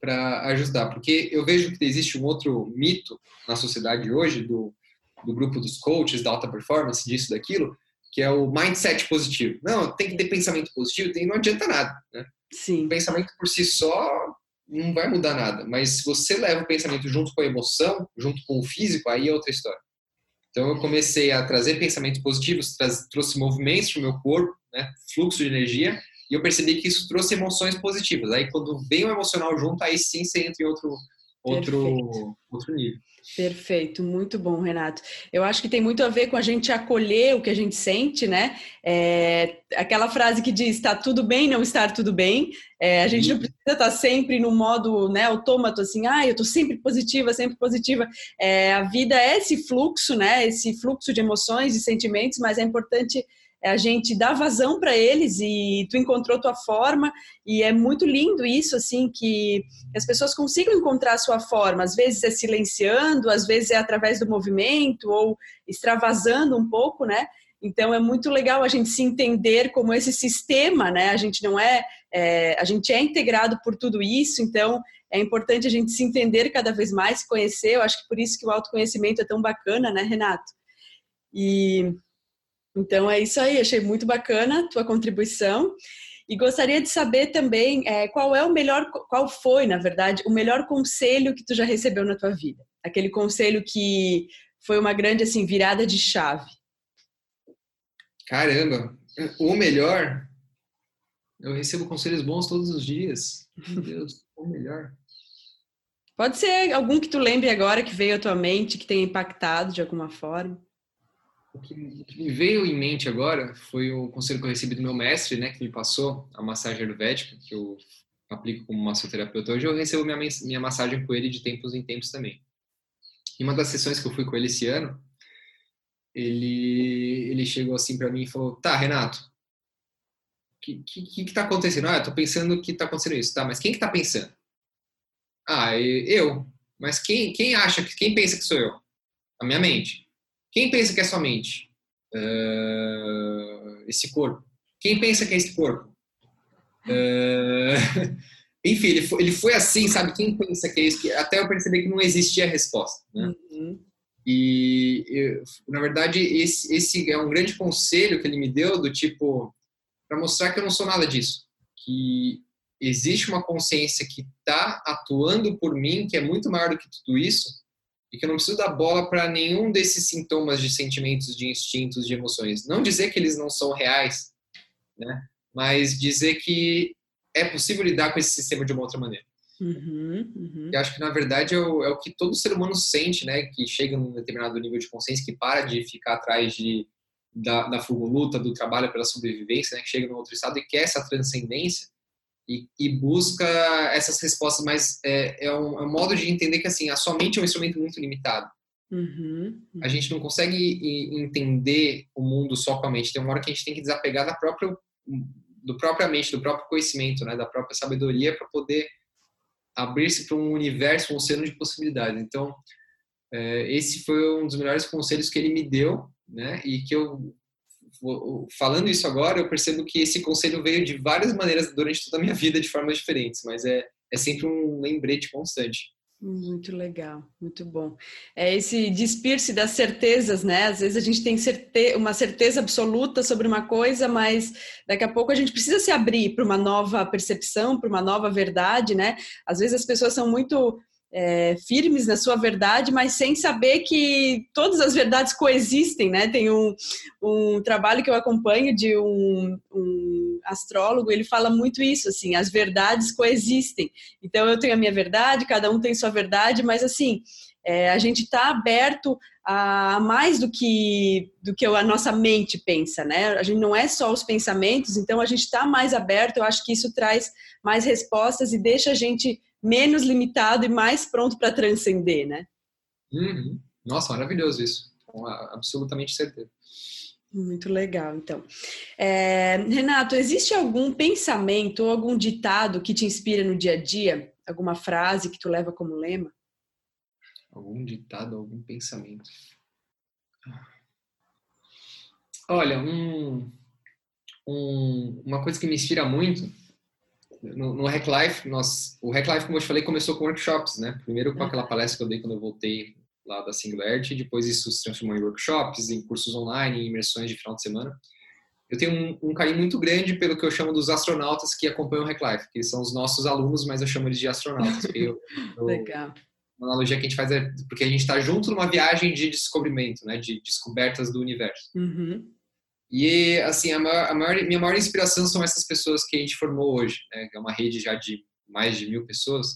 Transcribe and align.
para 0.01 0.47
ajudar? 0.49 0.89
Porque 0.89 1.29
eu 1.31 1.45
vejo 1.45 1.77
que 1.77 1.85
existe 1.85 2.19
um 2.19 2.25
outro 2.25 2.73
mito 2.75 3.21
na 3.47 3.57
sociedade 3.57 4.11
hoje 4.11 4.43
do, 4.43 4.75
do 5.25 5.35
grupo 5.35 5.61
dos 5.61 5.79
coaches 5.79 6.23
da 6.23 6.31
alta 6.31 6.51
performance, 6.51 7.09
disso, 7.09 7.31
daquilo, 7.31 7.77
que 8.13 8.23
é 8.23 8.31
o 8.31 8.51
mindset 8.51 9.09
positivo. 9.09 9.59
Não, 9.63 9.95
tem 9.95 10.11
que 10.11 10.17
ter 10.17 10.29
pensamento 10.29 10.71
positivo, 10.75 11.13
tem, 11.13 11.27
não 11.27 11.37
adianta 11.37 11.67
nada, 11.67 11.95
né? 12.13 12.25
Sim. 12.53 12.87
O 12.87 12.89
pensamento 12.89 13.33
por 13.39 13.47
si 13.47 13.65
só 13.65 14.35
não 14.69 14.95
vai 14.95 15.09
mudar 15.09 15.35
nada, 15.35 15.65
mas 15.65 15.91
se 15.91 16.05
você 16.05 16.37
leva 16.37 16.63
o 16.63 16.67
pensamento 16.67 17.09
junto 17.09 17.33
com 17.35 17.43
a 17.43 17.47
emoção, 17.47 18.09
junto 18.17 18.41
com 18.47 18.59
o 18.59 18.63
físico, 18.63 19.09
aí 19.11 19.29
é 19.29 19.33
outra 19.33 19.51
história. 19.51 19.79
Então 20.51 20.69
eu 20.69 20.81
comecei 20.81 21.31
a 21.31 21.45
trazer 21.45 21.79
pensamentos 21.79 22.21
positivos, 22.21 22.77
trouxe 23.11 23.39
movimentos 23.39 23.93
para 23.93 24.01
o 24.01 24.03
meu 24.03 24.15
corpo, 24.21 24.53
né, 24.73 24.89
fluxo 25.15 25.39
de 25.39 25.47
energia, 25.47 26.01
e 26.31 26.35
eu 26.35 26.43
percebi 26.43 26.77
que 26.77 26.89
isso 26.89 27.09
trouxe 27.09 27.35
emoções 27.35 27.77
positivas. 27.77 28.31
Aí 28.31 28.51
quando 28.51 28.79
vem 28.89 29.05
o 29.05 29.11
emocional 29.11 29.59
junto, 29.59 29.83
aí 29.83 29.99
sim 29.99 30.25
você 30.25 30.41
entra 30.41 30.63
em 30.65 30.67
outro 30.67 30.97
outro 31.43 32.37
outro 32.51 32.75
nível. 32.75 33.01
Perfeito, 33.37 34.03
muito 34.03 34.39
bom, 34.39 34.61
Renato. 34.61 35.03
Eu 35.33 35.45
acho 35.45 35.61
que 35.61 35.69
tem 35.69 35.81
muito 35.81 36.03
a 36.03 36.09
ver 36.09 36.29
com 36.29 36.37
a 36.37 36.41
gente 36.41 36.73
acolher 36.73 37.37
o 37.37 37.41
que 37.41 37.51
a 37.51 37.55
gente 37.55 37.77
sente, 37.77 38.27
né? 38.27 38.59
É, 38.85 39.59
aquela 39.77 40.09
frase 40.09 40.43
que 40.43 40.51
diz 40.51 40.77
está 40.77 40.95
tudo 40.95 41.23
bem 41.23 41.49
não 41.49 41.63
estar 41.63 41.93
tudo 41.93 42.13
bem. 42.13 42.51
É, 42.81 43.03
a 43.03 43.09
gente 43.09 43.29
não 43.29 43.39
precisa 43.39 43.73
estar 43.73 43.91
sempre 43.91 44.41
no 44.41 44.51
modo 44.51 45.09
né, 45.09 45.25
autômato, 45.25 45.83
assim, 45.83 46.07
ah, 46.07 46.27
eu 46.27 46.31
estou 46.31 46.47
sempre 46.47 46.79
positiva, 46.79 47.33
sempre 47.33 47.57
positiva. 47.57 48.09
É, 48.41 48.73
a 48.73 48.83
vida 48.85 49.15
é 49.15 49.37
esse 49.37 49.69
fluxo, 49.69 50.17
né? 50.17 50.47
Esse 50.47 50.81
fluxo 50.81 51.13
de 51.13 51.21
emoções 51.21 51.77
e 51.77 51.81
sentimentos, 51.81 52.39
mas 52.39 52.59
é 52.59 52.63
importante 52.63 53.25
a 53.63 53.77
gente 53.77 54.17
dá 54.17 54.33
vazão 54.33 54.81
para 54.81 54.97
eles 54.97 55.39
e 55.41 55.87
tu 55.91 55.97
encontrou 55.97 56.41
tua 56.41 56.55
forma 56.55 57.13
e 57.47 57.63
é 57.63 57.73
muito 57.73 58.07
lindo 58.07 58.45
isso 58.45 58.75
assim 58.75 59.11
que 59.15 59.63
as 59.95 60.07
pessoas 60.07 60.35
consigam 60.35 60.75
encontrar 60.75 61.15
a 61.15 61.19
sua 61.19 61.39
forma. 61.39 61.85
Às 61.85 61.95
vezes 61.95 62.23
é 62.23 62.31
silenciando 62.31 63.29
às 63.29 63.47
vezes 63.47 63.71
é 63.71 63.77
através 63.77 64.19
do 64.19 64.29
movimento 64.29 65.11
ou 65.11 65.37
extravasando 65.69 66.57
um 66.57 66.69
pouco 66.69 67.05
né? 67.05 67.27
Então 67.63 67.93
é 67.93 67.99
muito 67.99 68.31
legal 68.31 68.63
a 68.63 68.69
gente 68.69 68.89
se 68.89 69.03
entender 69.03 69.71
como 69.73 69.93
esse 69.93 70.13
sistema 70.13 70.91
né? 70.91 71.11
A 71.11 71.17
gente 71.19 71.43
não 71.43 71.59
é, 71.59 71.85
é 72.13 72.57
a 72.59 72.65
gente 72.65 72.93
é 72.93 73.01
integrado 73.01 73.59
por 73.63 73.77
tudo 73.77 74.03
isso 74.03 74.43
então 74.43 74.81
é 75.13 75.19
importante 75.19 75.67
a 75.67 75.71
gente 75.71 75.91
se 75.91 76.03
entender 76.03 76.51
cada 76.51 76.73
vez 76.73 76.93
mais 76.93 77.21
se 77.21 77.29
conhecer. 77.29 77.73
Eu 77.75 77.83
acho 77.83 78.01
que 78.01 78.09
por 78.09 78.19
isso 78.19 78.39
que 78.39 78.47
o 78.47 78.51
autoconhecimento 78.51 79.21
é 79.21 79.25
tão 79.25 79.43
bacana 79.43 79.93
né 79.93 80.03
Renato? 80.03 80.53
E 81.35 81.95
então 82.77 83.11
é 83.11 83.21
isso 83.21 83.41
aí, 83.41 83.61
achei 83.61 83.81
muito 83.81 84.07
bacana 84.07 84.61
a 84.61 84.69
tua 84.69 84.85
contribuição. 84.85 85.75
E 86.29 86.37
gostaria 86.37 86.81
de 86.81 86.89
saber 86.89 87.29
também 87.29 87.83
é, 87.89 88.07
qual 88.07 88.37
é 88.37 88.45
o 88.45 88.53
melhor, 88.53 88.89
qual 89.09 89.29
foi, 89.29 89.67
na 89.67 89.79
verdade, 89.79 90.23
o 90.25 90.31
melhor 90.31 90.69
conselho 90.69 91.35
que 91.35 91.45
tu 91.45 91.55
já 91.55 91.65
recebeu 91.65 92.05
na 92.05 92.17
tua 92.17 92.31
vida. 92.31 92.65
Aquele 92.85 93.11
conselho 93.11 93.65
que 93.67 94.29
foi 94.65 94.79
uma 94.79 94.93
grande 94.93 95.25
assim 95.25 95.45
virada 95.45 95.85
de 95.85 95.99
chave. 95.99 96.49
Caramba, 98.29 98.97
o 99.41 99.57
melhor. 99.57 100.25
Eu 101.41 101.53
recebo 101.53 101.89
conselhos 101.89 102.23
bons 102.23 102.47
todos 102.47 102.71
os 102.71 102.87
dias. 102.87 103.49
Meu 103.69 103.83
Deus, 103.83 104.25
o 104.37 104.47
melhor. 104.47 104.93
Pode 106.17 106.37
ser 106.37 106.71
algum 106.73 107.01
que 107.01 107.09
tu 107.09 107.19
lembre 107.19 107.51
agora 107.51 107.83
que 107.83 107.95
veio 107.95 108.15
à 108.15 108.19
tua 108.21 108.37
mente, 108.37 108.79
que 108.79 108.87
tenha 108.87 109.03
impactado 109.03 109.73
de 109.73 109.81
alguma 109.81 110.09
forma. 110.09 110.63
O 111.53 111.61
que, 111.61 111.75
me 111.75 112.31
veio 112.31 112.65
em 112.65 112.77
mente 112.77 113.09
agora 113.09 113.55
foi 113.55 113.91
o 113.91 114.09
conselho 114.09 114.39
que 114.39 114.45
eu 114.47 114.51
recebi 114.51 114.75
do 114.75 114.83
meu 114.83 114.95
mestre, 114.95 115.37
né, 115.37 115.51
que 115.51 115.65
me 115.65 115.71
passou 115.71 116.29
a 116.33 116.43
massagem 116.43 116.85
ayurvédica, 116.85 117.37
que 117.37 117.55
eu 117.55 117.77
aplico 118.31 118.65
como 118.67 118.83
massoterapeuta 118.85 119.53
hoje. 119.53 119.67
Eu 119.67 119.75
recebo 119.75 120.05
minha, 120.05 120.17
minha 120.17 120.61
massagem 120.61 121.05
com 121.05 121.15
ele 121.15 121.29
de 121.29 121.43
tempos 121.43 121.75
em 121.75 121.83
tempos 121.83 122.11
também. 122.11 122.41
Em 123.39 123.45
uma 123.45 123.55
das 123.55 123.69
sessões 123.69 123.99
que 123.99 124.07
eu 124.07 124.15
fui 124.15 124.25
com 124.25 124.37
ele 124.37 124.47
esse 124.47 124.67
ano, 124.69 125.03
ele, 126.15 127.31
ele 127.31 127.47
chegou 127.47 127.75
assim 127.75 127.99
para 127.99 128.11
mim 128.11 128.23
e 128.23 128.27
falou: 128.27 128.57
Tá, 128.57 128.77
Renato, 128.77 129.19
o 129.19 130.61
que, 130.61 130.83
que, 130.85 131.25
que 131.25 131.33
tá 131.33 131.45
acontecendo? 131.45 131.89
Ah, 131.89 131.97
eu 131.97 132.03
tô 132.05 132.13
pensando 132.13 132.61
que 132.61 132.75
tá 132.75 132.85
acontecendo 132.85 133.17
isso. 133.17 133.35
Tá, 133.35 133.45
mas 133.45 133.59
quem 133.59 133.73
que 133.73 133.79
tá 133.79 133.89
pensando? 133.89 134.33
Ah, 135.49 135.77
eu. 135.77 136.47
Mas 136.79 137.01
quem, 137.01 137.33
quem 137.33 137.55
acha 137.55 137.83
que, 137.83 137.97
quem 137.97 138.15
pensa 138.15 138.37
que 138.37 138.45
sou 138.45 138.59
eu? 138.59 138.81
A 139.41 139.45
minha 139.45 139.59
mente. 139.59 140.10
Quem 140.53 140.71
pensa 140.71 140.93
que 140.93 141.01
é 141.01 141.05
sua 141.05 141.21
mente? 141.21 141.71
Uh, 142.15 143.85
esse 143.87 144.11
corpo. 144.11 144.45
Quem 144.81 144.99
pensa 144.99 145.27
que 145.27 145.35
é 145.35 145.37
esse 145.37 145.55
corpo? 145.55 145.89
Uh, 146.87 148.17
enfim, 148.65 148.89
ele 148.89 149.07
foi, 149.07 149.23
ele 149.23 149.33
foi, 149.33 149.55
assim, 149.55 149.87
sabe? 149.89 150.15
Quem 150.15 150.37
pensa 150.37 150.69
que 150.69 150.81
é 150.81 150.85
isso? 150.85 151.13
Até 151.15 151.39
eu 151.39 151.49
percebi 151.49 151.83
que 151.83 151.89
não 151.89 152.01
existia 152.01 152.47
resposta. 152.47 153.05
Né? 153.15 153.35
Uhum. 153.51 153.81
E, 154.27 155.05
eu, 155.09 155.43
na 155.69 155.81
verdade, 155.81 156.21
esse, 156.21 156.75
esse 156.75 157.11
é 157.11 157.19
um 157.19 157.29
grande 157.29 157.55
conselho 157.57 158.21
que 158.21 158.27
ele 158.27 158.39
me 158.39 158.49
deu, 158.49 158.81
do 158.81 158.93
tipo, 158.93 159.55
para 160.09 160.19
mostrar 160.19 160.53
que 160.53 160.59
eu 160.59 160.65
não 160.65 160.71
sou 160.71 160.87
nada 160.87 161.07
disso. 161.07 161.45
Que 161.85 162.43
existe 162.81 163.31
uma 163.31 163.43
consciência 163.43 164.07
que 164.09 164.23
está 164.23 164.83
atuando 164.87 165.57
por 165.59 165.75
mim, 165.75 166.07
que 166.09 166.17
é 166.17 166.21
muito 166.21 166.51
maior 166.51 166.71
do 166.71 166.79
que 166.79 166.89
tudo 166.91 167.19
isso, 167.19 167.61
e 168.13 168.19
que 168.19 168.25
eu 168.25 168.29
não 168.29 168.37
preciso 168.37 168.57
dar 168.57 168.71
bola 168.71 169.09
para 169.09 169.29
nenhum 169.29 169.71
desses 169.71 170.09
sintomas 170.09 170.61
de 170.61 170.69
sentimentos, 170.69 171.37
de 171.37 171.49
instintos, 171.49 172.07
de 172.07 172.15
emoções. 172.15 172.67
Não 172.67 172.83
dizer 172.83 173.11
que 173.11 173.19
eles 173.19 173.39
não 173.39 173.49
são 173.49 173.73
reais, 173.73 174.33
né? 174.99 175.23
Mas 175.55 175.99
dizer 175.99 176.37
que 176.37 176.95
é 177.35 177.45
possível 177.45 177.85
lidar 177.85 178.13
com 178.13 178.19
esse 178.19 178.31
sistema 178.31 178.65
de 178.65 178.73
uma 178.73 178.83
outra 178.83 178.99
maneira. 178.99 179.25
Uhum, 179.61 180.33
uhum. 180.35 180.71
Eu 180.73 180.81
acho 180.81 180.95
que 180.95 181.01
na 181.01 181.11
verdade 181.11 181.55
é 181.55 181.59
o, 181.59 181.85
é 181.85 181.89
o, 181.91 181.99
que 181.99 182.11
todo 182.11 182.35
ser 182.35 182.53
humano 182.53 182.75
sente, 182.75 183.27
né? 183.27 183.43
Que 183.47 183.67
chega 183.67 183.97
num 183.97 184.13
determinado 184.13 184.59
nível 184.59 184.79
de 184.79 184.89
consciência, 184.89 185.25
que 185.25 185.37
para 185.37 185.63
de 185.63 185.85
ficar 185.85 186.15
atrás 186.15 186.55
de 186.55 186.89
da, 187.33 187.69
da 187.69 187.87
luta, 187.91 188.41
do 188.41 188.53
trabalho 188.53 188.91
pela 188.91 189.05
sobrevivência, 189.05 189.77
né? 189.77 189.83
Que 189.83 189.89
chega 189.89 190.09
num 190.09 190.17
outro 190.17 190.35
estado 190.35 190.59
e 190.59 190.63
quer 190.63 190.83
essa 190.83 191.07
transcendência 191.09 191.87
e, 192.51 192.69
e 192.81 192.89
busca 192.89 193.47
essas 193.95 194.21
respostas, 194.21 194.65
mas 194.65 194.99
é, 195.05 195.47
é, 195.47 195.55
um, 195.55 195.79
é, 195.79 195.87
um, 195.87 195.89
modo 195.89 196.17
de 196.17 196.29
entender 196.29 196.59
que 196.59 196.67
assim 196.67 196.91
a 196.91 196.97
sua 196.97 197.17
mente 197.17 197.39
é 197.39 197.43
um 197.43 197.45
instrumento 197.45 197.79
muito 197.79 198.01
limitado. 198.01 198.51
Uhum, 198.91 199.63
uhum. 199.73 199.81
A 199.85 199.87
gente 199.87 200.11
não 200.11 200.19
consegue 200.19 201.15
entender 201.23 202.07
o 202.13 202.23
mundo 202.23 202.57
só 202.57 202.81
com 202.81 202.89
a 202.89 202.91
mente. 202.91 203.13
Tem 203.13 203.23
uma 203.23 203.31
hora 203.31 203.41
que 203.41 203.53
a 203.53 203.55
gente 203.55 203.65
tem 203.65 203.75
que 203.75 203.81
desapegar 203.81 204.27
da 204.27 204.35
própria 204.35 204.77
do 205.63 205.77
própria 205.77 206.09
mente, 206.09 206.33
do 206.33 206.41
próprio 206.41 206.69
conhecimento, 206.69 207.25
né, 207.25 207.37
da 207.37 207.47
própria 207.47 207.77
sabedoria 207.77 208.37
para 208.37 208.49
poder 208.49 208.89
abrir-se 209.77 210.27
para 210.27 210.37
um 210.37 210.53
universo, 210.53 211.13
um 211.13 211.17
oceano 211.17 211.45
de 211.45 211.53
possibilidades. 211.53 212.21
Então, 212.21 212.53
é, 213.33 213.71
esse 213.73 214.03
foi 214.05 214.43
um 214.43 214.47
dos 214.47 214.57
melhores 214.57 214.87
conselhos 214.87 215.31
que 215.31 215.39
ele 215.39 215.53
me 215.53 215.63
deu, 215.63 216.09
né, 216.27 216.61
e 216.65 216.83
que 216.83 216.95
eu 216.95 217.37
falando 218.59 218.89
isso 218.89 219.07
agora, 219.07 219.39
eu 219.39 219.49
percebo 219.49 219.85
que 219.85 220.01
esse 220.01 220.21
conselho 220.21 220.63
veio 220.63 220.85
de 220.85 220.99
várias 220.99 221.35
maneiras 221.35 221.75
durante 221.75 222.05
toda 222.05 222.19
a 222.19 222.21
minha 222.21 222.35
vida, 222.35 222.61
de 222.61 222.69
formas 222.69 222.99
diferentes, 222.99 223.43
mas 223.45 223.65
é, 223.65 223.85
é 224.13 224.17
sempre 224.17 224.47
um 224.47 224.81
lembrete 224.81 225.31
constante. 225.31 225.93
Muito 226.23 226.77
legal, 226.77 227.23
muito 227.41 227.65
bom. 227.65 227.97
É 228.37 228.55
esse 228.55 228.91
despir-se 228.91 229.55
das 229.55 229.71
certezas, 229.71 230.45
né? 230.45 230.65
Às 230.65 230.81
vezes 230.81 230.99
a 230.99 231.01
gente 231.01 231.25
tem 231.25 231.39
certe 231.39 231.97
uma 231.97 232.13
certeza 232.13 232.61
absoluta 232.61 233.23
sobre 233.23 233.49
uma 233.49 233.67
coisa, 233.67 234.07
mas 234.07 234.53
daqui 234.87 235.03
a 235.03 235.11
pouco 235.11 235.33
a 235.33 235.35
gente 235.35 235.51
precisa 235.51 235.79
se 235.79 235.91
abrir 235.91 236.35
para 236.35 236.45
uma 236.45 236.59
nova 236.59 237.07
percepção, 237.07 237.81
para 237.81 237.89
uma 237.89 238.03
nova 238.03 238.31
verdade, 238.31 238.95
né? 238.95 239.17
Às 239.47 239.61
vezes 239.61 239.81
as 239.81 239.87
pessoas 239.87 240.13
são 240.13 240.31
muito 240.31 240.79
é, 241.13 241.57
firmes 241.67 242.07
na 242.07 242.17
sua 242.17 242.37
verdade, 242.37 242.93
mas 242.93 243.15
sem 243.15 243.35
saber 243.35 243.81
que 243.81 244.47
todas 244.55 244.81
as 244.81 244.95
verdades 244.95 245.33
coexistem, 245.33 246.09
né? 246.09 246.29
Tem 246.29 246.51
um, 246.51 246.75
um 247.23 247.61
trabalho 247.63 248.03
que 248.03 248.11
eu 248.11 248.15
acompanho 248.15 248.75
de 248.75 248.97
um, 248.97 249.59
um, 249.73 250.41
astrólogo, 250.45 251.11
ele 251.11 251.25
fala 251.25 251.51
muito 251.51 251.83
isso, 251.83 252.09
assim, 252.09 252.37
as 252.37 252.51
verdades 252.51 253.13
coexistem. 253.13 253.91
Então 254.23 254.49
eu 254.49 254.59
tenho 254.59 254.75
a 254.75 254.77
minha 254.77 254.93
verdade, 254.93 255.47
cada 255.47 255.71
um 255.71 255.81
tem 255.81 255.95
sua 255.95 256.11
verdade, 256.11 256.63
mas 256.63 256.85
assim, 256.85 257.23
é, 257.65 257.91
a 257.91 257.99
gente 257.99 258.23
está 258.23 258.49
aberto 258.49 259.19
a 259.45 259.99
mais 260.01 260.39
do 260.39 260.51
que 260.51 261.33
do 261.43 261.55
que 261.55 261.67
a 261.67 261.83
nossa 261.83 262.13
mente 262.13 262.59
pensa, 262.59 263.05
né? 263.05 263.29
A 263.39 263.43
gente 263.43 263.59
não 263.59 263.75
é 263.75 263.89
só 263.89 264.13
os 264.13 264.23
pensamentos, 264.23 264.97
então 264.97 265.21
a 265.21 265.27
gente 265.27 265.41
está 265.41 265.67
mais 265.67 265.93
aberto. 265.93 266.37
Eu 266.37 266.45
acho 266.45 266.65
que 266.65 266.73
isso 266.73 266.95
traz 266.95 267.33
mais 267.63 267.85
respostas 267.85 268.53
e 268.53 268.63
deixa 268.63 268.93
a 268.93 268.95
gente 268.95 269.41
menos 269.63 270.03
limitado 270.03 270.65
e 270.65 270.69
mais 270.69 271.05
pronto 271.07 271.39
para 271.39 271.53
transcender, 271.53 272.27
né? 272.27 272.47
Uhum. 273.13 273.61
Nossa, 273.85 274.13
maravilhoso 274.13 274.63
isso. 274.63 274.91
Com 275.07 275.27
absolutamente 275.27 276.15
certeza. 276.15 276.51
Muito 277.33 277.73
legal, 277.73 278.17
então. 278.17 278.45
É, 278.99 279.57
Renato, 279.57 280.17
existe 280.17 280.53
algum 280.53 280.93
pensamento 280.93 281.85
ou 281.85 281.91
algum 281.91 282.17
ditado 282.17 282.83
que 282.83 282.93
te 282.93 283.05
inspira 283.05 283.45
no 283.45 283.57
dia 283.57 283.75
a 283.75 283.83
dia? 283.83 284.33
Alguma 284.47 284.75
frase 284.75 285.31
que 285.31 285.39
tu 285.39 285.49
leva 285.49 285.73
como 285.73 285.95
lema? 285.95 286.33
Algum 287.53 287.85
ditado, 287.85 288.37
algum 288.37 288.61
pensamento? 288.63 289.29
Olha, 292.49 292.81
um, 292.81 293.53
um, 294.47 295.23
uma 295.25 295.43
coisa 295.43 295.59
que 295.59 295.69
me 295.69 295.75
inspira 295.75 296.05
muito 296.05 296.51
no, 297.43 297.75
no 297.75 297.87
Hack 297.87 298.07
Life, 298.07 298.49
nós, 298.49 298.99
o 299.01 299.11
Hack 299.11 299.27
Life, 299.27 299.47
como 299.47 299.57
eu 299.57 299.61
te 299.61 299.67
falei, 299.67 299.83
começou 299.83 300.17
com 300.17 300.25
workshops, 300.25 300.79
né? 300.79 301.01
Primeiro 301.05 301.35
com 301.35 301.43
aquela 301.43 301.67
palestra 301.67 301.99
que 301.99 302.05
eu 302.05 302.09
dei 302.09 302.21
quando 302.21 302.35
eu 302.35 302.41
voltei 302.41 302.95
lá 303.27 303.43
da 303.43 303.53
Singularity, 303.53 304.15
depois 304.15 304.47
isso 304.47 304.71
se 304.71 304.83
transformou 304.83 305.17
em 305.17 305.23
workshops, 305.23 305.89
em 305.91 306.03
cursos 306.03 306.35
online, 306.35 306.81
em 306.81 306.87
imersões 306.89 307.31
de 307.31 307.37
final 307.37 307.55
de 307.55 307.63
semana. 307.63 307.99
Eu 308.69 308.79
tenho 308.79 308.93
um, 308.93 309.31
um, 309.31 309.35
carinho 309.35 309.59
muito 309.59 309.79
grande 309.79 310.15
pelo 310.15 310.37
que 310.37 310.47
eu 310.47 310.51
chamo 310.51 310.73
dos 310.73 310.89
astronautas 310.89 311.55
que 311.55 311.67
acompanham 311.67 312.05
o 312.05 312.07
Hack 312.07 312.21
Life, 312.23 312.49
que 312.53 312.63
são 312.63 312.81
os 312.81 312.95
nossos 312.95 313.27
alunos, 313.27 313.67
mas 313.67 313.81
eu 313.81 313.87
chamo 313.87 314.09
eles 314.09 314.19
de 314.19 314.29
astronautas. 314.29 314.85
Eu, 314.95 315.19
eu, 315.57 315.65
Legal. 315.65 316.15
Uma 316.59 316.69
analogia 316.69 316.97
que 316.97 317.07
a 317.07 317.09
gente 317.09 317.17
faz 317.17 317.31
é 317.31 317.51
porque 317.69 317.85
a 317.85 317.89
gente 317.89 318.01
está 318.01 318.21
junto 318.21 318.51
numa 318.51 318.71
viagem 318.71 319.15
de 319.15 319.31
descobrimento, 319.31 320.05
né, 320.05 320.19
de 320.19 320.41
descobertas 320.43 321.11
do 321.11 321.21
universo. 321.21 321.71
Uhum. 321.75 322.31
E, 322.91 323.39
assim, 323.43 323.73
a, 323.73 323.79
maior, 323.79 324.11
a 324.11 324.15
maior, 324.15 324.43
minha 324.45 324.59
maior 324.59 324.77
inspiração 324.77 325.25
são 325.27 325.45
essas 325.45 325.65
pessoas 325.65 326.05
que 326.05 326.17
a 326.17 326.21
gente 326.21 326.35
formou 326.35 326.81
hoje, 326.81 326.99
né? 327.13 327.29
É 327.33 327.39
uma 327.39 327.53
rede 327.53 327.79
já 327.79 327.95
de 327.95 328.25
mais 328.49 328.79
de 328.79 328.89
mil 328.89 329.07
pessoas. 329.07 329.47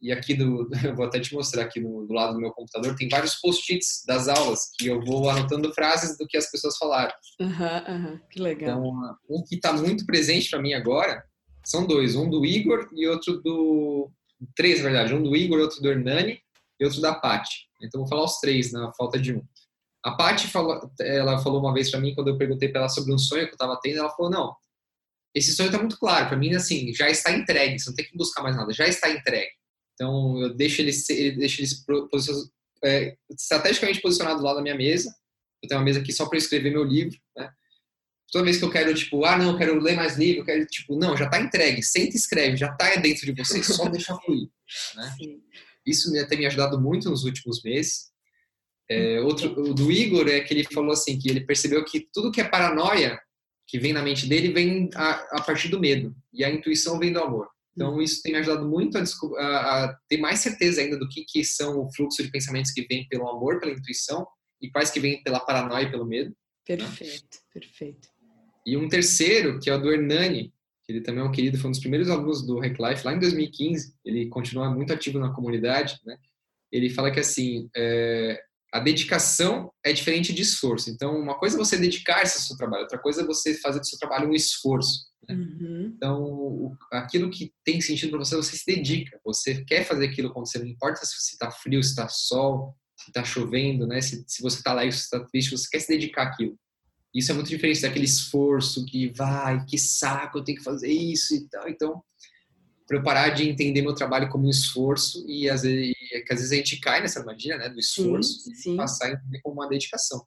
E 0.00 0.12
aqui, 0.12 0.34
do, 0.34 0.68
eu 0.84 0.94
vou 0.94 1.04
até 1.04 1.18
te 1.18 1.34
mostrar 1.34 1.62
aqui 1.62 1.80
do, 1.80 2.06
do 2.06 2.12
lado 2.12 2.34
do 2.34 2.40
meu 2.40 2.52
computador, 2.52 2.94
tem 2.94 3.08
vários 3.08 3.34
post-its 3.36 4.04
das 4.06 4.28
aulas 4.28 4.70
que 4.78 4.86
eu 4.86 5.02
vou 5.04 5.28
anotando 5.28 5.72
frases 5.74 6.16
do 6.16 6.26
que 6.26 6.36
as 6.36 6.50
pessoas 6.50 6.76
falaram. 6.76 7.12
Uhum, 7.40 7.48
uhum, 7.48 8.20
que 8.30 8.40
legal. 8.40 8.78
Então, 8.78 9.16
um 9.28 9.42
que 9.42 9.56
está 9.56 9.72
muito 9.72 10.06
presente 10.06 10.50
para 10.50 10.62
mim 10.62 10.74
agora 10.74 11.24
são 11.64 11.86
dois, 11.86 12.14
um 12.14 12.30
do 12.30 12.46
Igor 12.46 12.88
e 12.94 13.08
outro 13.08 13.40
do... 13.42 14.10
Três, 14.54 14.78
na 14.78 14.90
verdade. 14.90 15.14
Um 15.14 15.22
do 15.22 15.34
Igor, 15.34 15.58
outro 15.58 15.80
do 15.80 15.90
Hernani 15.90 16.38
e 16.78 16.84
outro 16.84 17.00
da 17.00 17.14
Paty. 17.14 17.66
Então, 17.82 18.02
vou 18.02 18.08
falar 18.08 18.24
os 18.24 18.38
três, 18.38 18.70
na 18.70 18.92
falta 18.92 19.18
de 19.18 19.34
um. 19.34 19.42
A 20.06 20.12
Paty 20.12 20.46
falou, 20.46 20.88
ela 21.00 21.36
falou 21.42 21.60
uma 21.60 21.74
vez 21.74 21.90
para 21.90 21.98
mim, 21.98 22.14
quando 22.14 22.28
eu 22.28 22.38
perguntei 22.38 22.68
para 22.68 22.82
ela 22.82 22.88
sobre 22.88 23.12
um 23.12 23.18
sonho 23.18 23.42
que 23.42 23.50
eu 23.50 23.54
estava 23.54 23.76
tendo, 23.82 23.98
ela 23.98 24.10
falou, 24.10 24.30
não, 24.30 24.54
esse 25.34 25.52
sonho 25.52 25.66
está 25.66 25.80
muito 25.80 25.98
claro, 25.98 26.28
para 26.28 26.36
mim, 26.36 26.54
assim, 26.54 26.94
já 26.94 27.10
está 27.10 27.32
entregue, 27.32 27.76
você 27.76 27.90
não 27.90 27.96
tem 27.96 28.04
que 28.04 28.16
buscar 28.16 28.40
mais 28.40 28.54
nada, 28.54 28.72
já 28.72 28.86
está 28.86 29.10
entregue. 29.10 29.50
Então, 29.94 30.40
eu 30.40 30.54
deixo 30.54 30.80
ele, 30.80 30.92
deixo 31.32 31.60
ele 31.60 31.68
é, 32.84 33.16
estrategicamente 33.30 34.00
posicionado 34.00 34.44
lá 34.44 34.54
na 34.54 34.62
minha 34.62 34.76
mesa, 34.76 35.12
eu 35.60 35.68
tenho 35.68 35.80
uma 35.80 35.84
mesa 35.84 35.98
aqui 35.98 36.12
só 36.12 36.28
para 36.28 36.38
escrever 36.38 36.70
meu 36.70 36.84
livro, 36.84 37.18
né? 37.36 37.50
Toda 38.30 38.44
vez 38.44 38.58
que 38.58 38.64
eu 38.64 38.70
quero, 38.70 38.94
tipo, 38.94 39.24
ah, 39.24 39.36
não, 39.36 39.52
eu 39.52 39.58
quero 39.58 39.80
ler 39.80 39.96
mais 39.96 40.16
livro, 40.16 40.42
eu 40.42 40.44
quero, 40.44 40.64
tipo, 40.66 40.96
não, 40.96 41.16
já 41.16 41.24
está 41.24 41.40
entregue, 41.40 41.82
senta 41.82 42.12
e 42.12 42.16
escreve, 42.16 42.56
já 42.56 42.70
está 42.70 42.94
dentro 42.94 43.26
de 43.26 43.32
você, 43.32 43.60
só 43.60 43.88
deixa 43.88 44.16
fluir, 44.20 44.48
né? 44.94 45.16
Isso 45.84 46.12
tem 46.28 46.38
me 46.38 46.46
ajudado 46.46 46.80
muito 46.80 47.10
nos 47.10 47.24
últimos 47.24 47.60
meses. 47.64 48.14
É, 48.88 49.20
outro, 49.20 49.74
do 49.74 49.90
Igor 49.90 50.28
é 50.28 50.40
que 50.40 50.54
ele 50.54 50.64
falou 50.64 50.92
assim 50.92 51.18
que 51.18 51.28
ele 51.28 51.40
percebeu 51.40 51.84
que 51.84 52.08
tudo 52.12 52.30
que 52.30 52.40
é 52.40 52.44
paranoia 52.44 53.20
que 53.66 53.78
vem 53.78 53.92
na 53.92 54.02
mente 54.02 54.28
dele 54.28 54.52
vem 54.52 54.88
a, 54.94 55.38
a 55.38 55.42
partir 55.42 55.68
do 55.68 55.80
medo 55.80 56.14
e 56.32 56.44
a 56.44 56.50
intuição 56.50 56.98
vem 56.98 57.12
do 57.12 57.20
amor. 57.20 57.48
Então 57.72 58.00
isso 58.00 58.22
tem 58.22 58.32
me 58.32 58.38
ajudado 58.38 58.66
muito 58.66 58.96
a, 58.96 59.02
a, 59.38 59.84
a 59.84 59.96
ter 60.08 60.18
mais 60.18 60.38
certeza 60.38 60.80
ainda 60.80 60.96
do 60.98 61.08
que, 61.08 61.24
que 61.24 61.44
são 61.44 61.80
o 61.80 61.92
fluxo 61.92 62.22
de 62.22 62.30
pensamentos 62.30 62.70
que 62.70 62.86
vem 62.86 63.06
pelo 63.08 63.28
amor, 63.28 63.60
pela 63.60 63.72
intuição 63.72 64.26
e 64.62 64.70
quais 64.70 64.90
que 64.90 65.00
vêm 65.00 65.22
pela 65.22 65.40
paranoia 65.40 65.84
e 65.84 65.90
pelo 65.90 66.06
medo. 66.06 66.34
Perfeito, 66.64 67.36
né? 67.36 67.40
perfeito. 67.52 68.08
E 68.64 68.76
um 68.76 68.88
terceiro 68.88 69.60
que 69.60 69.68
é 69.68 69.74
o 69.74 69.80
do 69.80 69.92
Hernani, 69.92 70.52
que 70.84 70.92
ele 70.92 71.00
também 71.00 71.22
é 71.22 71.26
um 71.26 71.32
querido, 71.32 71.58
foi 71.58 71.68
um 71.68 71.72
dos 71.72 71.80
primeiros 71.80 72.08
alunos 72.08 72.46
do 72.46 72.58
Hack 72.58 72.78
Life 72.78 73.04
lá 73.04 73.12
em 73.12 73.20
2015. 73.20 73.94
Ele 74.04 74.28
continua 74.28 74.70
muito 74.70 74.92
ativo 74.92 75.18
na 75.18 75.32
comunidade, 75.32 76.00
né? 76.04 76.16
Ele 76.72 76.90
fala 76.90 77.10
que 77.10 77.20
assim 77.20 77.68
é, 77.76 78.40
a 78.76 78.80
dedicação 78.80 79.72
é 79.82 79.90
diferente 79.90 80.34
de 80.34 80.42
esforço. 80.42 80.90
Então, 80.90 81.16
uma 81.16 81.38
coisa 81.38 81.56
é 81.56 81.58
você 81.58 81.78
dedicar-se 81.78 82.36
ao 82.36 82.42
seu 82.42 82.56
trabalho, 82.56 82.82
outra 82.82 82.98
coisa 82.98 83.22
é 83.22 83.24
você 83.24 83.54
fazer 83.54 83.80
do 83.80 83.86
seu 83.86 83.98
trabalho 83.98 84.28
um 84.28 84.34
esforço. 84.34 85.06
Né? 85.26 85.34
Uhum. 85.34 85.92
Então, 85.96 86.76
aquilo 86.92 87.30
que 87.30 87.52
tem 87.64 87.80
sentido 87.80 88.10
para 88.10 88.18
você, 88.18 88.36
você 88.36 88.54
se 88.54 88.66
dedica. 88.66 89.18
Você 89.24 89.64
quer 89.64 89.84
fazer 89.84 90.06
aquilo 90.06 90.28
acontecer, 90.28 90.58
não 90.58 90.66
importa 90.66 91.04
se 91.06 91.32
está 91.32 91.50
frio, 91.50 91.82
se 91.82 91.90
está 91.90 92.06
sol, 92.06 92.76
se 92.96 93.10
está 93.10 93.24
chovendo, 93.24 93.86
né? 93.86 94.00
Se, 94.02 94.22
se 94.26 94.42
você 94.42 94.58
está 94.58 94.74
lá 94.74 94.84
e 94.84 94.92
você 94.92 95.00
está 95.00 95.20
triste, 95.24 95.56
você 95.56 95.68
quer 95.70 95.80
se 95.80 95.88
dedicar 95.88 96.24
àquilo. 96.24 96.58
Isso 97.14 97.32
é 97.32 97.34
muito 97.34 97.48
diferente 97.48 97.80
daquele 97.80 98.04
esforço 98.04 98.84
que 98.84 99.08
vai, 99.08 99.64
que 99.64 99.78
saco, 99.78 100.38
eu 100.38 100.44
tenho 100.44 100.58
que 100.58 100.64
fazer 100.64 100.92
isso 100.92 101.34
e 101.34 101.48
tal. 101.48 101.66
Então, 101.66 102.02
para 102.86 102.96
eu 102.96 103.02
parar 103.02 103.30
de 103.30 103.48
entender 103.48 103.82
meu 103.82 103.94
trabalho 103.94 104.28
como 104.28 104.46
um 104.46 104.50
esforço 104.50 105.24
e 105.28 105.50
às 105.50 105.62
vezes, 105.62 105.94
que 106.26 106.32
às 106.32 106.38
vezes 106.38 106.52
a 106.52 106.56
gente 106.56 106.80
cai 106.80 107.00
nessa 107.00 107.20
armadilha, 107.20 107.58
né, 107.58 107.68
do 107.68 107.80
esforço 107.80 108.40
sim, 108.40 108.54
sim. 108.54 108.74
e 108.74 108.76
passar 108.76 109.06
a 109.06 109.12
entender 109.12 109.40
como 109.42 109.56
uma 109.56 109.68
dedicação. 109.68 110.24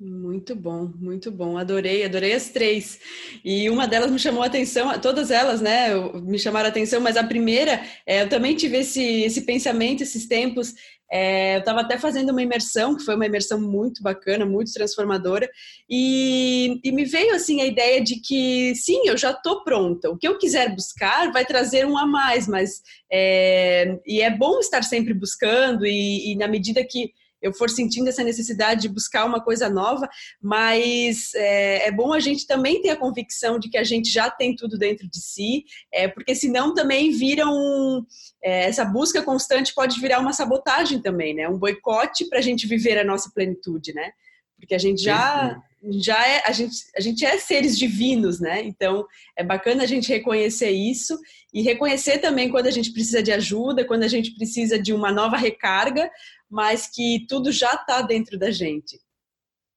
Muito 0.00 0.54
bom, 0.54 0.92
muito 0.96 1.28
bom. 1.28 1.58
Adorei, 1.58 2.04
adorei 2.04 2.32
as 2.32 2.50
três. 2.50 3.00
E 3.44 3.68
uma 3.68 3.88
delas 3.88 4.12
me 4.12 4.18
chamou 4.18 4.44
a 4.44 4.46
atenção, 4.46 4.96
todas 5.00 5.28
elas, 5.32 5.60
né, 5.60 5.88
me 6.22 6.38
chamaram 6.38 6.66
a 6.66 6.70
atenção, 6.70 7.00
mas 7.00 7.16
a 7.16 7.24
primeira, 7.24 7.84
é, 8.06 8.22
eu 8.22 8.28
também 8.28 8.54
tive 8.54 8.76
esse, 8.76 9.02
esse 9.02 9.40
pensamento 9.40 10.02
esses 10.02 10.26
tempos. 10.26 10.72
É, 11.10 11.56
eu 11.56 11.60
estava 11.60 11.80
até 11.80 11.98
fazendo 11.98 12.30
uma 12.30 12.42
imersão, 12.42 12.96
que 12.96 13.04
foi 13.04 13.14
uma 13.14 13.26
imersão 13.26 13.60
muito 13.60 14.02
bacana, 14.02 14.44
muito 14.44 14.72
transformadora, 14.72 15.48
e, 15.88 16.80
e 16.84 16.92
me 16.92 17.04
veio 17.04 17.34
assim 17.34 17.60
a 17.60 17.66
ideia 17.66 18.02
de 18.02 18.20
que 18.20 18.74
sim, 18.74 19.02
eu 19.06 19.16
já 19.16 19.30
estou 19.30 19.64
pronta. 19.64 20.10
O 20.10 20.18
que 20.18 20.28
eu 20.28 20.38
quiser 20.38 20.74
buscar 20.74 21.32
vai 21.32 21.44
trazer 21.44 21.86
um 21.86 21.96
a 21.96 22.06
mais, 22.06 22.46
mas 22.46 22.82
é, 23.10 23.98
e 24.06 24.20
é 24.20 24.30
bom 24.30 24.58
estar 24.58 24.82
sempre 24.82 25.14
buscando, 25.14 25.86
e, 25.86 26.32
e 26.32 26.36
na 26.36 26.46
medida 26.46 26.84
que 26.84 27.12
eu 27.40 27.52
for 27.52 27.70
sentindo 27.70 28.08
essa 28.08 28.24
necessidade 28.24 28.82
de 28.82 28.88
buscar 28.88 29.24
uma 29.24 29.40
coisa 29.40 29.68
nova, 29.68 30.08
mas 30.40 31.34
é, 31.34 31.88
é, 31.88 31.92
bom 31.92 32.12
a 32.12 32.20
gente 32.20 32.46
também 32.46 32.82
ter 32.82 32.90
a 32.90 32.96
convicção 32.96 33.58
de 33.58 33.68
que 33.68 33.78
a 33.78 33.84
gente 33.84 34.10
já 34.10 34.30
tem 34.30 34.54
tudo 34.54 34.76
dentro 34.76 35.08
de 35.08 35.20
si, 35.20 35.64
é, 35.92 36.08
porque 36.08 36.34
senão 36.34 36.74
também 36.74 37.10
vira 37.10 37.46
um. 37.46 38.04
É, 38.42 38.64
essa 38.64 38.84
busca 38.84 39.22
constante 39.22 39.74
pode 39.74 40.00
virar 40.00 40.18
uma 40.20 40.32
sabotagem 40.32 41.00
também, 41.00 41.34
né? 41.34 41.48
Um 41.48 41.58
boicote 41.58 42.28
para 42.28 42.38
a 42.38 42.42
gente 42.42 42.66
viver 42.66 42.98
a 42.98 43.04
nossa 43.04 43.30
plenitude, 43.34 43.92
né? 43.94 44.10
Porque 44.58 44.74
a 44.74 44.78
gente 44.78 45.02
já. 45.02 45.60
Já 45.92 46.26
é, 46.26 46.42
a 46.44 46.50
gente, 46.50 46.74
a 46.96 47.00
gente 47.00 47.24
é 47.24 47.38
seres 47.38 47.78
divinos, 47.78 48.40
né? 48.40 48.64
Então 48.64 49.06
é 49.36 49.44
bacana 49.44 49.84
a 49.84 49.86
gente 49.86 50.08
reconhecer 50.08 50.70
isso 50.72 51.16
e 51.54 51.62
reconhecer 51.62 52.18
também 52.18 52.50
quando 52.50 52.66
a 52.66 52.70
gente 52.72 52.92
precisa 52.92 53.22
de 53.22 53.30
ajuda, 53.30 53.84
quando 53.84 54.02
a 54.02 54.08
gente 54.08 54.34
precisa 54.34 54.76
de 54.76 54.92
uma 54.92 55.12
nova 55.12 55.36
recarga, 55.36 56.10
mas 56.50 56.88
que 56.92 57.26
tudo 57.28 57.52
já 57.52 57.72
está 57.74 58.02
dentro 58.02 58.38
da 58.38 58.50
gente. 58.50 59.00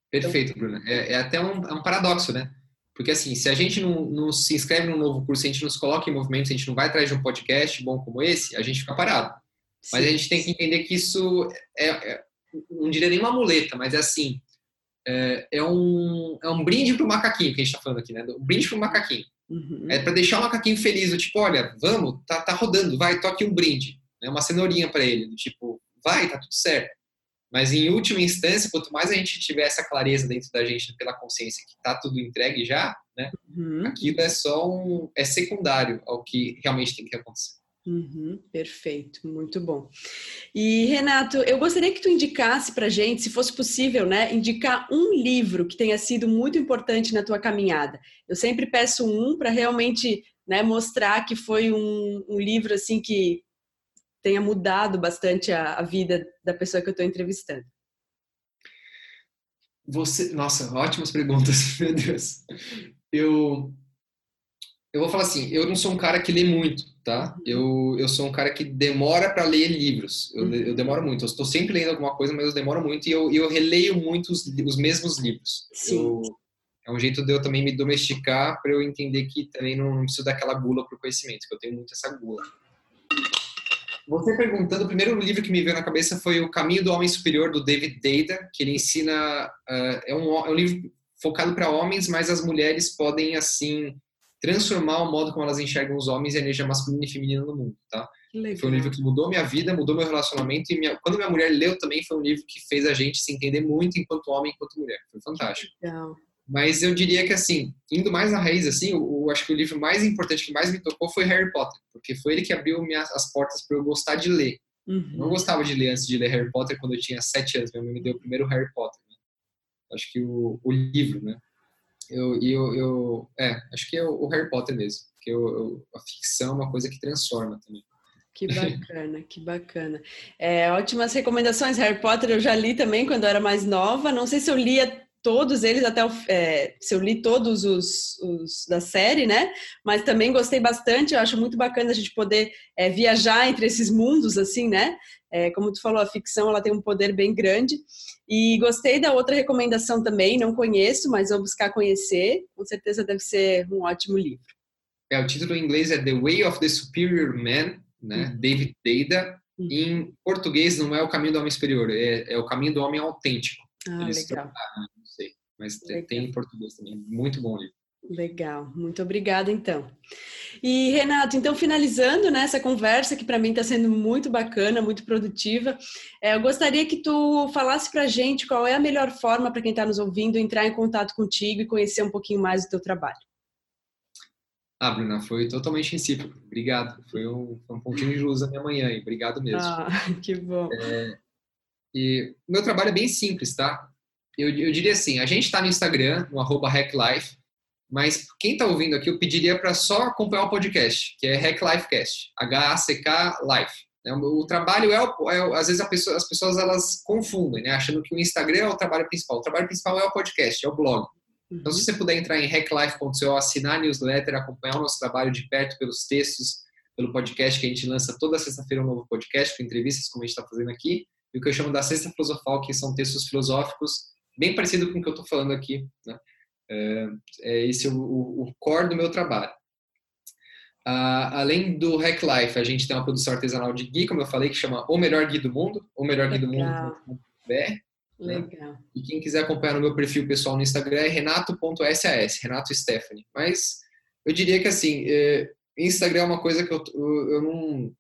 Perfeito. 0.10 0.58
Bruna. 0.58 0.82
É, 0.86 1.14
é 1.14 1.16
até 1.16 1.40
um, 1.40 1.64
é 1.68 1.74
um, 1.74 1.84
paradoxo, 1.84 2.34
né? 2.34 2.52
Porque 2.96 3.12
assim, 3.12 3.34
se 3.36 3.48
a 3.50 3.54
gente 3.54 3.80
não, 3.80 4.06
não, 4.06 4.32
se 4.32 4.54
inscreve 4.54 4.88
num 4.88 4.98
novo 4.98 5.26
curso, 5.26 5.42
se 5.42 5.48
a 5.48 5.52
gente 5.52 5.64
não 5.64 5.70
se 5.70 5.80
coloca 5.80 6.10
em 6.10 6.14
movimento, 6.14 6.48
se 6.48 6.54
a 6.54 6.58
gente 6.58 6.68
não 6.68 6.76
vai 6.76 6.88
atrás 6.88 7.10
de 7.10 7.16
um 7.16 7.22
podcast 7.22 7.84
bom 7.84 8.00
como 8.00 8.22
esse, 8.22 8.56
a 8.56 8.62
gente 8.62 8.82
fica 8.82 8.96
parado. 8.96 9.34
Sim. 9.82 9.90
Mas 9.94 10.06
a 10.06 10.10
gente 10.10 10.30
tem 10.30 10.44
que 10.44 10.52
entender 10.52 10.84
que 10.84 10.94
isso 10.94 11.48
é, 11.78 11.90
é 11.90 12.24
não 12.70 12.90
diria 12.90 13.10
nem 13.10 13.20
uma 13.20 13.32
muleta, 13.32 13.78
mas 13.78 13.94
é 13.94 13.98
assim, 13.98 14.42
é, 15.08 15.48
é 15.52 15.64
um, 15.64 16.38
é 16.44 16.50
um 16.50 16.64
brinde 16.64 16.94
para 16.94 17.06
o 17.06 17.08
macaquinho 17.08 17.56
que 17.56 17.62
a 17.62 17.64
gente 17.64 17.74
está 17.74 17.82
falando 17.82 18.00
aqui, 18.00 18.14
né? 18.14 18.24
Um 18.24 18.44
brinde 18.44 18.68
para 18.68 18.78
o 18.78 18.80
macaquinho. 18.80 19.26
Uhum. 19.50 19.88
É 19.90 20.00
para 20.00 20.14
deixar 20.14 20.40
o 20.40 20.44
macaquinho 20.44 20.78
feliz, 20.78 21.12
do 21.12 21.18
tipo, 21.18 21.40
olha, 21.40 21.76
vamos, 21.82 22.20
tá, 22.26 22.42
tá 22.42 22.54
rodando, 22.54 22.98
vai, 22.98 23.20
toque 23.20 23.44
um 23.44 23.54
brinde. 23.54 24.00
É 24.24 24.30
uma 24.30 24.42
cenourinha 24.42 24.90
para 24.90 25.04
ele, 25.04 25.26
do 25.26 25.36
tipo, 25.36 25.82
vai, 26.04 26.30
tá 26.30 26.38
tudo 26.38 26.54
certo. 26.54 26.92
Mas 27.52 27.74
em 27.74 27.90
última 27.90 28.22
instância, 28.22 28.70
quanto 28.72 28.92
mais 28.94 29.12
a 29.12 29.14
gente 29.14 29.40
tiver 29.40 29.64
essa 29.64 29.84
clareza 29.84 30.28
dentro 30.28 30.50
da 30.54 30.64
gente 30.64 30.96
pela 30.96 31.14
consciência 31.14 31.64
que 31.68 31.76
tá 31.84 32.00
tudo 32.00 32.20
entregue 32.20 32.64
já, 32.64 32.96
né? 33.18 33.30
Uhum. 33.56 33.88
Aquilo 33.88 34.22
é 34.22 34.30
só 34.30 34.70
um 34.70 35.12
é 35.16 35.26
secundário 35.26 36.02
ao 36.08 36.24
que 36.24 36.60
realmente 36.64 36.96
tem 36.96 37.06
que 37.06 37.16
acontecer. 37.16 37.62
Uhum, 37.86 38.40
perfeito, 38.54 39.28
muito 39.28 39.60
bom. 39.60 39.90
E 40.54 40.86
Renato, 40.86 41.38
eu 41.38 41.58
gostaria 41.58 41.92
que 41.92 42.00
tu 42.00 42.10
indicasse 42.10 42.74
para 42.74 42.88
gente, 42.90 43.24
se 43.24 43.30
fosse 43.32 43.52
possível, 43.54 44.06
né, 44.06 44.32
indicar 44.34 44.88
um 44.92 45.12
livro 45.16 45.66
que 45.66 45.76
tenha 45.76 45.98
sido 45.98 46.28
muito 46.28 46.60
importante 46.60 47.12
na 47.12 47.24
tua 47.24 47.40
caminhada. 47.40 48.00
Eu 48.30 48.36
sempre 48.36 48.68
peço 48.68 49.04
um 49.04 49.36
para 49.36 49.50
realmente 49.50 50.24
né, 50.48 50.62
mostrar 50.62 51.26
que 51.26 51.36
foi 51.36 51.72
um, 51.72 52.24
um 52.30 52.40
livro 52.40 52.72
assim 52.74 53.02
que 53.02 53.42
tenha 54.22 54.42
mudado 54.42 55.00
bastante 55.00 55.52
a, 55.52 55.76
a 55.76 55.82
vida 55.82 56.26
da 56.44 56.54
pessoa 56.54 56.82
que 56.82 56.90
eu 56.90 56.92
estou 56.92 57.06
entrevistando? 57.06 57.66
Você, 59.88 60.34
nossa, 60.34 60.74
ótimas 60.74 61.12
perguntas, 61.12 61.78
meu 61.80 61.94
Deus. 61.94 62.44
Eu, 63.12 63.74
eu 64.94 65.02
vou 65.02 65.10
falar 65.10 65.24
assim, 65.24 65.50
eu 65.50 65.68
não 65.68 65.76
sou 65.76 65.92
um 65.92 65.98
cara 65.98 66.22
que 66.22 66.32
lê 66.32 66.44
muito, 66.44 66.84
tá? 67.04 67.36
Eu, 67.46 67.96
eu 68.00 68.08
sou 68.08 68.28
um 68.28 68.32
cara 68.32 68.54
que 68.54 68.64
demora 68.64 69.34
para 69.34 69.44
ler 69.44 69.68
livros. 69.68 70.34
Eu, 70.36 70.54
eu, 70.54 70.76
demoro 70.76 71.04
muito. 71.04 71.24
Eu 71.24 71.28
estou 71.28 71.46
sempre 71.46 71.74
lendo 71.74 71.90
alguma 71.90 72.16
coisa, 72.16 72.34
mas 72.34 72.46
eu 72.46 72.54
demoro 72.54 72.82
muito 72.82 73.08
e 73.08 73.12
eu, 73.12 73.32
eu 73.32 73.50
releio 73.50 73.96
muito 73.96 74.32
os, 74.32 74.46
os 74.48 74.78
mesmos 74.78 75.20
livros. 75.20 75.68
Sim. 75.74 75.98
Eu, 75.98 76.22
é 76.88 76.92
um 76.92 77.00
jeito 77.00 77.26
de 77.26 77.32
eu 77.32 77.42
também 77.42 77.64
me 77.64 77.76
domesticar 77.76 78.62
para 78.62 78.72
eu 78.72 78.82
entender 78.82 79.26
que 79.26 79.46
também 79.48 79.76
não, 79.76 79.96
não 79.96 80.04
preciso 80.04 80.26
daquela 80.26 80.54
gula 80.54 80.88
para 80.88 80.96
o 80.96 81.00
conhecimento, 81.00 81.48
que 81.48 81.56
eu 81.56 81.60
tenho 81.60 81.76
muito 81.76 81.94
essa 81.94 82.16
gula. 82.18 82.42
Você 84.12 84.36
perguntando, 84.36 84.84
o 84.84 84.88
primeiro 84.88 85.18
livro 85.18 85.42
que 85.42 85.50
me 85.50 85.62
veio 85.62 85.74
na 85.74 85.82
cabeça 85.82 86.20
foi 86.20 86.42
O 86.42 86.52
Caminho 86.52 86.84
do 86.84 86.92
Homem 86.92 87.08
Superior, 87.08 87.50
do 87.50 87.64
David 87.64 87.98
Deida, 88.02 88.50
que 88.54 88.62
ele 88.62 88.76
ensina. 88.76 89.50
Uh, 89.70 90.02
é, 90.06 90.14
um, 90.14 90.36
é 90.36 90.50
um 90.50 90.54
livro 90.54 90.92
focado 91.22 91.56
para 91.56 91.70
homens, 91.70 92.10
mas 92.10 92.30
as 92.30 92.46
mulheres 92.46 92.94
podem, 92.98 93.38
assim, 93.38 93.96
transformar 94.42 95.04
o 95.04 95.10
modo 95.10 95.32
como 95.32 95.46
elas 95.46 95.60
enxergam 95.60 95.96
os 95.96 96.10
homens 96.10 96.34
e 96.34 96.40
a 96.40 96.42
energia 96.42 96.68
masculina 96.68 97.06
e 97.06 97.10
feminina 97.10 97.46
no 97.46 97.56
mundo, 97.56 97.78
tá? 97.90 98.06
Foi 98.60 98.70
um 98.70 98.74
livro 98.74 98.92
que 98.92 99.02
mudou 99.02 99.30
minha 99.30 99.44
vida, 99.44 99.74
mudou 99.74 99.96
meu 99.96 100.06
relacionamento 100.06 100.74
e 100.74 100.80
minha, 100.80 101.00
quando 101.02 101.16
minha 101.16 101.30
mulher 101.30 101.50
leu 101.50 101.78
também 101.78 102.04
foi 102.04 102.18
um 102.18 102.22
livro 102.22 102.44
que 102.46 102.60
fez 102.68 102.86
a 102.86 102.94
gente 102.94 103.18
se 103.18 103.32
entender 103.32 103.62
muito 103.62 103.98
enquanto 103.98 104.30
homem, 104.30 104.52
enquanto 104.54 104.78
mulher. 104.78 105.00
Foi 105.10 105.22
fantástico. 105.22 105.72
Legal. 105.82 106.16
Mas 106.52 106.84
eu 106.84 106.94
diria 106.94 107.26
que, 107.26 107.32
assim, 107.32 107.74
indo 107.90 108.12
mais 108.12 108.30
na 108.30 108.40
raiz, 108.42 108.68
assim, 108.68 108.92
eu, 108.92 108.98
eu, 109.00 109.32
acho 109.32 109.46
que 109.46 109.54
o 109.54 109.56
livro 109.56 109.80
mais 109.80 110.04
importante 110.04 110.46
que 110.46 110.52
mais 110.52 110.70
me 110.70 110.82
tocou 110.82 111.10
foi 111.10 111.24
Harry 111.24 111.50
Potter, 111.50 111.80
porque 111.94 112.14
foi 112.16 112.34
ele 112.34 112.42
que 112.42 112.52
abriu 112.52 112.84
minha, 112.84 113.02
as 113.02 113.32
portas 113.32 113.66
para 113.66 113.78
eu 113.78 113.84
gostar 113.86 114.16
de 114.16 114.28
ler. 114.28 114.58
Uhum. 114.86 115.12
Eu 115.14 115.20
não 115.20 115.30
gostava 115.30 115.64
de 115.64 115.74
ler 115.74 115.92
antes 115.92 116.06
de 116.06 116.18
ler 116.18 116.28
Harry 116.28 116.52
Potter 116.52 116.78
quando 116.78 116.94
eu 116.94 117.00
tinha 117.00 117.22
sete 117.22 117.58
anos. 117.58 117.72
Minha 117.72 117.86
mãe 117.86 117.94
me 117.94 118.04
deu 118.04 118.16
o 118.16 118.20
primeiro 118.20 118.46
Harry 118.48 118.70
Potter. 118.74 119.00
Né? 119.10 119.16
Acho 119.94 120.12
que 120.12 120.22
o, 120.22 120.60
o 120.62 120.72
livro, 120.74 121.24
né? 121.24 121.38
Eu, 122.10 122.38
eu, 122.42 122.76
eu, 122.76 123.30
é, 123.40 123.58
acho 123.74 123.90
que 123.90 123.96
é 123.96 124.04
o, 124.04 124.28
Harry 124.28 124.50
Potter 124.50 124.76
mesmo, 124.76 125.06
porque 125.14 125.32
eu, 125.32 125.82
a 125.96 126.00
ficção 126.02 126.50
é 126.50 126.56
uma 126.56 126.70
coisa 126.70 126.90
que 126.90 127.00
transforma 127.00 127.58
também. 127.66 127.82
Que 128.36 128.48
bacana, 128.54 129.22
que 129.22 129.40
bacana. 129.40 130.02
É, 130.38 130.70
ótimas 130.74 131.14
recomendações. 131.14 131.78
Harry 131.78 132.02
Potter 132.02 132.30
eu 132.30 132.42
já 132.42 132.54
li 132.54 132.74
também 132.74 133.06
quando 133.06 133.24
eu 133.24 133.30
era 133.30 133.40
mais 133.40 133.66
nova. 133.66 134.12
Não 134.12 134.28
sei 134.28 134.42
se 134.42 134.52
eu 134.52 134.58
lia 134.58 135.02
todos 135.24 135.64
eles 135.64 135.84
até 135.84 136.04
o, 136.06 136.10
é, 136.28 136.76
se 136.80 136.96
eu 136.96 137.00
li 137.00 137.22
todos 137.22 137.64
os, 137.64 138.18
os, 138.20 138.66
da 138.68 138.82
série, 138.82 139.28
né? 139.28 139.54
Mas 139.86 140.04
também 140.04 140.32
gostei 140.32 140.60
bastante. 140.60 141.14
Eu 141.14 141.20
acho 141.20 141.38
muito 141.38 141.58
bacana 141.58 141.92
a 141.92 141.94
gente 141.94 142.14
poder 142.14 142.52
é, 142.78 142.90
viajar 142.90 143.48
entre 143.48 143.66
esses 143.66 143.90
mundos, 143.90 144.38
assim, 144.38 144.68
né? 144.68 144.98
É, 145.32 145.52
como 145.52 145.72
tu 145.72 145.82
falou, 145.82 146.02
a 146.02 146.08
ficção 146.08 146.50
ela 146.50 146.62
tem 146.62 146.74
um 146.74 146.82
poder 146.82 147.14
bem 147.14 147.34
grande. 147.34 147.78
E 148.28 148.58
gostei 148.60 149.00
da 149.00 149.14
outra 149.14 149.36
recomendação 149.36 150.04
também. 150.04 150.38
Não 150.38 150.56
conheço, 150.56 151.10
mas 151.10 151.30
vou 151.30 151.40
buscar 151.40 151.72
conhecer. 151.72 152.44
Com 152.56 152.66
certeza 152.66 153.04
deve 153.04 153.20
ser 153.20 153.68
um 153.72 153.84
ótimo 153.84 154.18
livro. 154.18 154.46
É, 155.12 155.20
o 155.20 155.28
título 155.28 155.56
em 155.56 155.64
inglês 155.64 155.92
é 155.92 156.02
The 156.02 156.14
Way 156.14 156.44
of 156.46 156.60
the 156.60 156.70
Superior 156.70 157.36
Man, 157.36 157.80
né? 158.02 158.26
Uhum. 158.26 158.40
David 158.40 158.76
Deida. 158.84 159.40
Uhum. 159.58 159.68
Em 159.70 160.14
português 160.24 160.78
não 160.80 160.96
é 160.96 161.04
o 161.04 161.10
caminho 161.10 161.34
do 161.34 161.40
homem 161.40 161.52
superior, 161.52 161.90
é, 161.92 162.34
é 162.34 162.38
o 162.38 162.46
caminho 162.46 162.74
do 162.74 162.82
homem 162.82 163.00
autêntico. 163.00 163.62
Ah, 163.88 164.04
Eles 164.04 164.28
legal 164.30 164.52
mas 165.62 165.80
Legal. 165.84 166.08
tem 166.08 166.26
em 166.26 166.32
português 166.32 166.74
também. 166.74 166.96
Muito 167.08 167.40
bom 167.40 167.56
livro. 167.56 167.76
Legal, 168.10 168.72
muito 168.76 169.00
obrigada 169.04 169.52
então. 169.52 169.90
E 170.62 170.90
Renato, 170.90 171.38
então 171.38 171.54
finalizando 171.54 172.32
né, 172.32 172.48
conversa 172.60 173.16
que 173.16 173.24
para 173.24 173.38
mim 173.38 173.52
está 173.52 173.64
sendo 173.64 173.90
muito 173.90 174.28
bacana, 174.28 174.82
muito 174.82 175.06
produtiva, 175.06 175.78
é, 176.20 176.34
eu 176.34 176.42
gostaria 176.42 176.84
que 176.86 176.98
tu 176.98 177.48
falasse 177.50 177.92
para 177.92 178.02
a 178.02 178.08
gente 178.08 178.48
qual 178.48 178.66
é 178.66 178.74
a 178.74 178.80
melhor 178.80 179.12
forma 179.12 179.52
para 179.52 179.62
quem 179.62 179.70
está 179.70 179.86
nos 179.86 180.00
ouvindo 180.00 180.38
entrar 180.38 180.66
em 180.66 180.74
contato 180.74 181.14
contigo 181.14 181.62
e 181.62 181.68
conhecer 181.68 182.02
um 182.02 182.10
pouquinho 182.10 182.42
mais 182.42 182.64
do 182.64 182.72
teu 182.72 182.82
trabalho. 182.82 183.20
Ah, 184.80 184.90
Bruna, 184.90 185.22
foi 185.22 185.48
totalmente 185.48 185.92
recíproco. 185.92 186.36
Obrigado. 186.44 187.04
Foi 187.12 187.28
um, 187.28 187.62
um 187.70 187.80
pontinho 187.80 188.14
de 188.14 188.20
luz 188.20 188.42
na 188.42 188.48
minha 188.48 188.64
manhã. 188.64 188.90
E 188.90 189.00
obrigado 189.00 189.40
mesmo. 189.40 189.62
Ah, 189.62 189.88
que 190.24 190.34
bom. 190.34 190.70
É, 190.74 191.20
e 191.94 192.36
meu 192.50 192.64
trabalho 192.64 192.90
é 192.90 192.94
bem 192.94 193.08
simples, 193.08 193.56
tá? 193.56 193.91
Eu, 194.38 194.50
eu 194.50 194.72
diria 194.72 194.94
assim, 194.94 195.20
a 195.20 195.26
gente 195.26 195.46
está 195.46 195.62
no 195.62 195.68
Instagram, 195.68 196.28
no 196.32 196.40
arroba 196.40 196.70
HackLife, 196.70 197.36
mas 197.90 198.26
quem 198.40 198.54
está 198.54 198.66
ouvindo 198.66 198.96
aqui, 198.96 199.10
eu 199.10 199.20
pediria 199.20 199.60
para 199.60 199.74
só 199.74 200.04
acompanhar 200.04 200.44
o 200.44 200.50
podcast, 200.50 201.16
que 201.20 201.28
é 201.28 201.36
HackLifeCast, 201.36 202.32
H-A-C-K 202.40 203.40
Life. 203.44 203.74
Né? 204.06 204.14
O 204.14 204.46
trabalho 204.46 204.92
é, 204.92 205.02
o, 205.02 205.30
é, 205.30 205.60
às 205.60 205.68
vezes 205.68 205.86
pessoa, 205.90 206.16
as 206.16 206.28
pessoas 206.28 206.58
elas 206.58 207.02
confundem, 207.04 207.64
né? 207.64 207.72
achando 207.72 208.02
que 208.02 208.16
o 208.16 208.20
Instagram 208.20 208.60
é 208.60 208.68
o 208.70 208.78
trabalho 208.78 209.08
principal. 209.10 209.40
O 209.40 209.42
trabalho 209.42 209.68
principal 209.68 210.00
é 210.00 210.06
o 210.06 210.12
podcast, 210.12 210.66
é 210.66 210.70
o 210.70 210.76
blog. 210.76 211.06
Então, 211.52 211.72
se 211.72 211.80
uhum. 211.80 211.86
você 211.86 211.94
puder 211.94 212.16
entrar 212.16 212.40
em 212.40 212.48
hacklife.co, 212.48 213.36
assinar 213.36 213.76
a 213.76 213.80
newsletter, 213.80 214.36
acompanhar 214.36 214.78
o 214.78 214.82
nosso 214.82 214.98
trabalho 214.98 215.32
de 215.32 215.50
perto 215.50 215.78
pelos 215.78 216.06
textos, 216.08 216.62
pelo 216.96 217.12
podcast 217.12 217.60
que 217.60 217.66
a 217.66 217.70
gente 217.70 217.88
lança 217.88 218.16
toda 218.18 218.40
sexta-feira 218.40 218.82
um 218.82 218.88
novo 218.88 219.06
podcast 219.10 219.58
com 219.58 219.64
entrevistas, 219.64 220.08
como 220.08 220.24
a 220.24 220.28
gente 220.28 220.38
está 220.38 220.48
fazendo 220.48 220.70
aqui, 220.70 221.06
e 221.34 221.38
o 221.38 221.42
que 221.42 221.50
eu 221.50 221.54
chamo 221.54 221.72
da 221.72 221.84
Sexta 221.84 222.10
Filosofal, 222.10 222.62
que 222.62 222.74
são 222.74 222.96
textos 222.96 223.28
filosóficos 223.28 224.11
bem 224.38 224.56
parecido 224.56 224.92
com 224.92 225.00
o 225.00 225.02
que 225.02 225.08
eu 225.08 225.14
estou 225.14 225.28
falando 225.28 225.52
aqui. 225.54 225.86
Né? 226.06 226.18
É, 226.70 227.08
é 227.42 227.66
esse 227.66 227.88
o, 227.88 228.00
o, 228.00 228.54
core 228.60 228.90
do 228.90 228.96
meu 228.96 229.12
trabalho. 229.12 229.52
Além 230.84 231.78
do 231.78 231.98
Hack 231.98 232.24
Life, 232.24 232.58
a 232.58 232.64
gente 232.64 232.88
tem 232.88 232.96
uma 232.96 233.04
produção 233.04 233.34
artesanal 233.34 233.72
de 233.72 233.86
gui, 233.86 234.08
como 234.08 234.22
eu 234.22 234.26
falei, 234.26 234.50
que 234.50 234.56
chama 234.56 234.86
O 234.90 234.98
Melhor 234.98 235.28
Gui 235.28 235.38
do 235.38 235.52
Mundo, 235.52 235.86
o 235.96 236.04
melhor 236.04 236.30
gui 236.30 236.40
do. 236.40 236.50
Legal. 236.50 236.98
Né? 238.20 238.78
E 238.96 239.02
quem 239.02 239.20
quiser 239.20 239.44
acompanhar 239.44 239.74
no 239.74 239.82
meu 239.82 239.96
perfil 239.96 240.28
pessoal 240.28 240.56
no 240.56 240.62
Instagram 240.62 241.00
é 241.00 241.08
renato.sas, 241.08 242.40
Renato 242.42 242.74
Stephanie. 242.74 243.26
Mas 243.34 243.80
eu 244.26 244.34
diria 244.34 244.62
que 244.62 244.68
assim, 244.68 245.06
é, 245.08 245.52
Instagram 245.78 246.22
é 246.22 246.26
uma 246.26 246.42
coisa 246.42 246.66
que 246.66 246.74
eu, 246.74 246.84
eu, 246.94 247.30
eu 247.32 247.42
não 247.42 247.96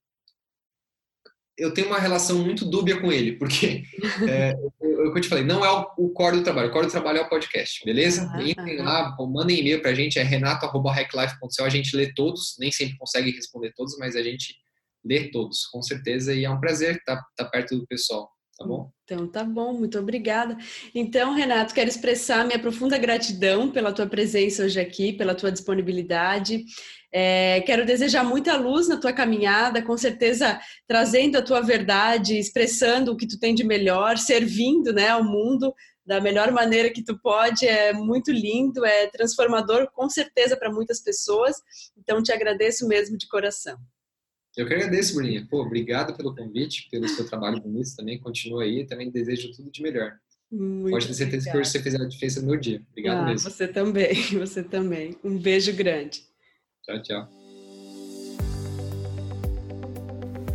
eu 1.57 1.73
tenho 1.73 1.87
uma 1.87 1.99
relação 1.99 2.39
muito 2.39 2.65
dúbia 2.65 2.99
com 2.99 3.11
ele, 3.11 3.33
porque 3.33 3.83
é, 4.29 4.53
eu, 4.81 4.90
eu 5.03 5.21
te 5.21 5.27
falei, 5.27 5.43
não 5.43 5.63
é 5.63 5.71
o, 5.71 5.87
o 5.97 6.09
core 6.09 6.37
do 6.37 6.43
trabalho, 6.43 6.69
o 6.69 6.71
core 6.71 6.87
do 6.87 6.91
trabalho 6.91 7.19
é 7.19 7.21
o 7.21 7.29
podcast, 7.29 7.83
beleza? 7.85 8.23
Uhum, 8.23 8.47
Entrem 8.47 8.79
uhum. 8.79 8.85
lá, 8.85 9.15
mandem 9.19 9.59
e-mail 9.59 9.81
pra 9.81 9.93
gente, 9.93 10.19
é 10.19 10.23
renato.hacklife.co, 10.23 11.63
a 11.63 11.69
gente 11.69 11.95
lê 11.95 12.13
todos, 12.13 12.55
nem 12.59 12.71
sempre 12.71 12.97
consegue 12.97 13.31
responder 13.31 13.73
todos, 13.75 13.97
mas 13.97 14.15
a 14.15 14.23
gente 14.23 14.55
lê 15.03 15.29
todos, 15.31 15.65
com 15.67 15.81
certeza, 15.81 16.33
e 16.33 16.45
é 16.45 16.49
um 16.49 16.59
prazer 16.59 16.97
estar, 16.97 17.21
estar 17.31 17.49
perto 17.49 17.77
do 17.77 17.87
pessoal. 17.87 18.29
Tá 18.61 18.67
bom? 18.67 18.91
Então 19.03 19.27
tá 19.27 19.43
bom, 19.43 19.73
muito 19.73 19.99
obrigada. 19.99 20.57
Então, 20.93 21.33
Renato, 21.33 21.73
quero 21.73 21.89
expressar 21.89 22.45
minha 22.45 22.59
profunda 22.59 22.97
gratidão 22.97 23.71
pela 23.71 23.91
tua 23.91 24.05
presença 24.05 24.63
hoje 24.63 24.79
aqui, 24.79 25.11
pela 25.11 25.35
tua 25.35 25.51
disponibilidade. 25.51 26.63
É, 27.11 27.59
quero 27.61 27.85
desejar 27.85 28.23
muita 28.23 28.55
luz 28.55 28.87
na 28.87 28.97
tua 28.97 29.11
caminhada, 29.11 29.81
com 29.81 29.97
certeza 29.97 30.59
trazendo 30.87 31.37
a 31.37 31.41
tua 31.41 31.59
verdade, 31.59 32.37
expressando 32.37 33.11
o 33.11 33.17
que 33.17 33.27
tu 33.27 33.37
tem 33.37 33.53
de 33.53 33.65
melhor, 33.65 34.17
servindo 34.17 34.93
né, 34.93 35.09
ao 35.09 35.23
mundo 35.23 35.73
da 36.05 36.21
melhor 36.21 36.51
maneira 36.51 36.89
que 36.89 37.03
tu 37.03 37.19
pode. 37.19 37.67
É 37.67 37.91
muito 37.91 38.31
lindo, 38.31 38.85
é 38.85 39.07
transformador, 39.07 39.89
com 39.91 40.09
certeza, 40.09 40.55
para 40.55 40.71
muitas 40.71 41.01
pessoas. 41.01 41.57
Então, 41.97 42.23
te 42.23 42.31
agradeço 42.31 42.87
mesmo 42.87 43.17
de 43.17 43.27
coração. 43.27 43.77
Eu 44.57 44.67
que 44.67 44.73
agradeço, 44.73 45.15
Bruninha. 45.15 45.47
Pô, 45.49 45.61
obrigado 45.61 46.15
pelo 46.15 46.35
convite, 46.35 46.89
pelo 46.89 47.07
seu 47.07 47.25
trabalho 47.25 47.61
bonito 47.61 47.95
também. 47.95 48.19
Continua 48.19 48.63
aí. 48.63 48.85
Também 48.85 49.09
desejo 49.09 49.51
tudo 49.55 49.71
de 49.71 49.81
melhor. 49.81 50.13
Muito 50.51 50.91
Pode 50.91 51.07
ter 51.07 51.13
certeza 51.13 51.49
obrigada. 51.49 51.51
que 51.51 51.61
hoje 51.61 51.69
você 51.69 51.81
fez 51.81 51.95
a 51.95 52.05
diferença 52.05 52.41
no 52.41 52.47
meu 52.47 52.59
dia. 52.59 52.83
Obrigado 52.91 53.19
ah, 53.19 53.25
mesmo. 53.25 53.49
Você 53.49 53.67
também, 53.67 54.13
você 54.37 54.63
também. 54.63 55.17
Um 55.23 55.37
beijo 55.37 55.73
grande. 55.73 56.23
Tchau, 56.83 57.01
tchau. 57.01 57.40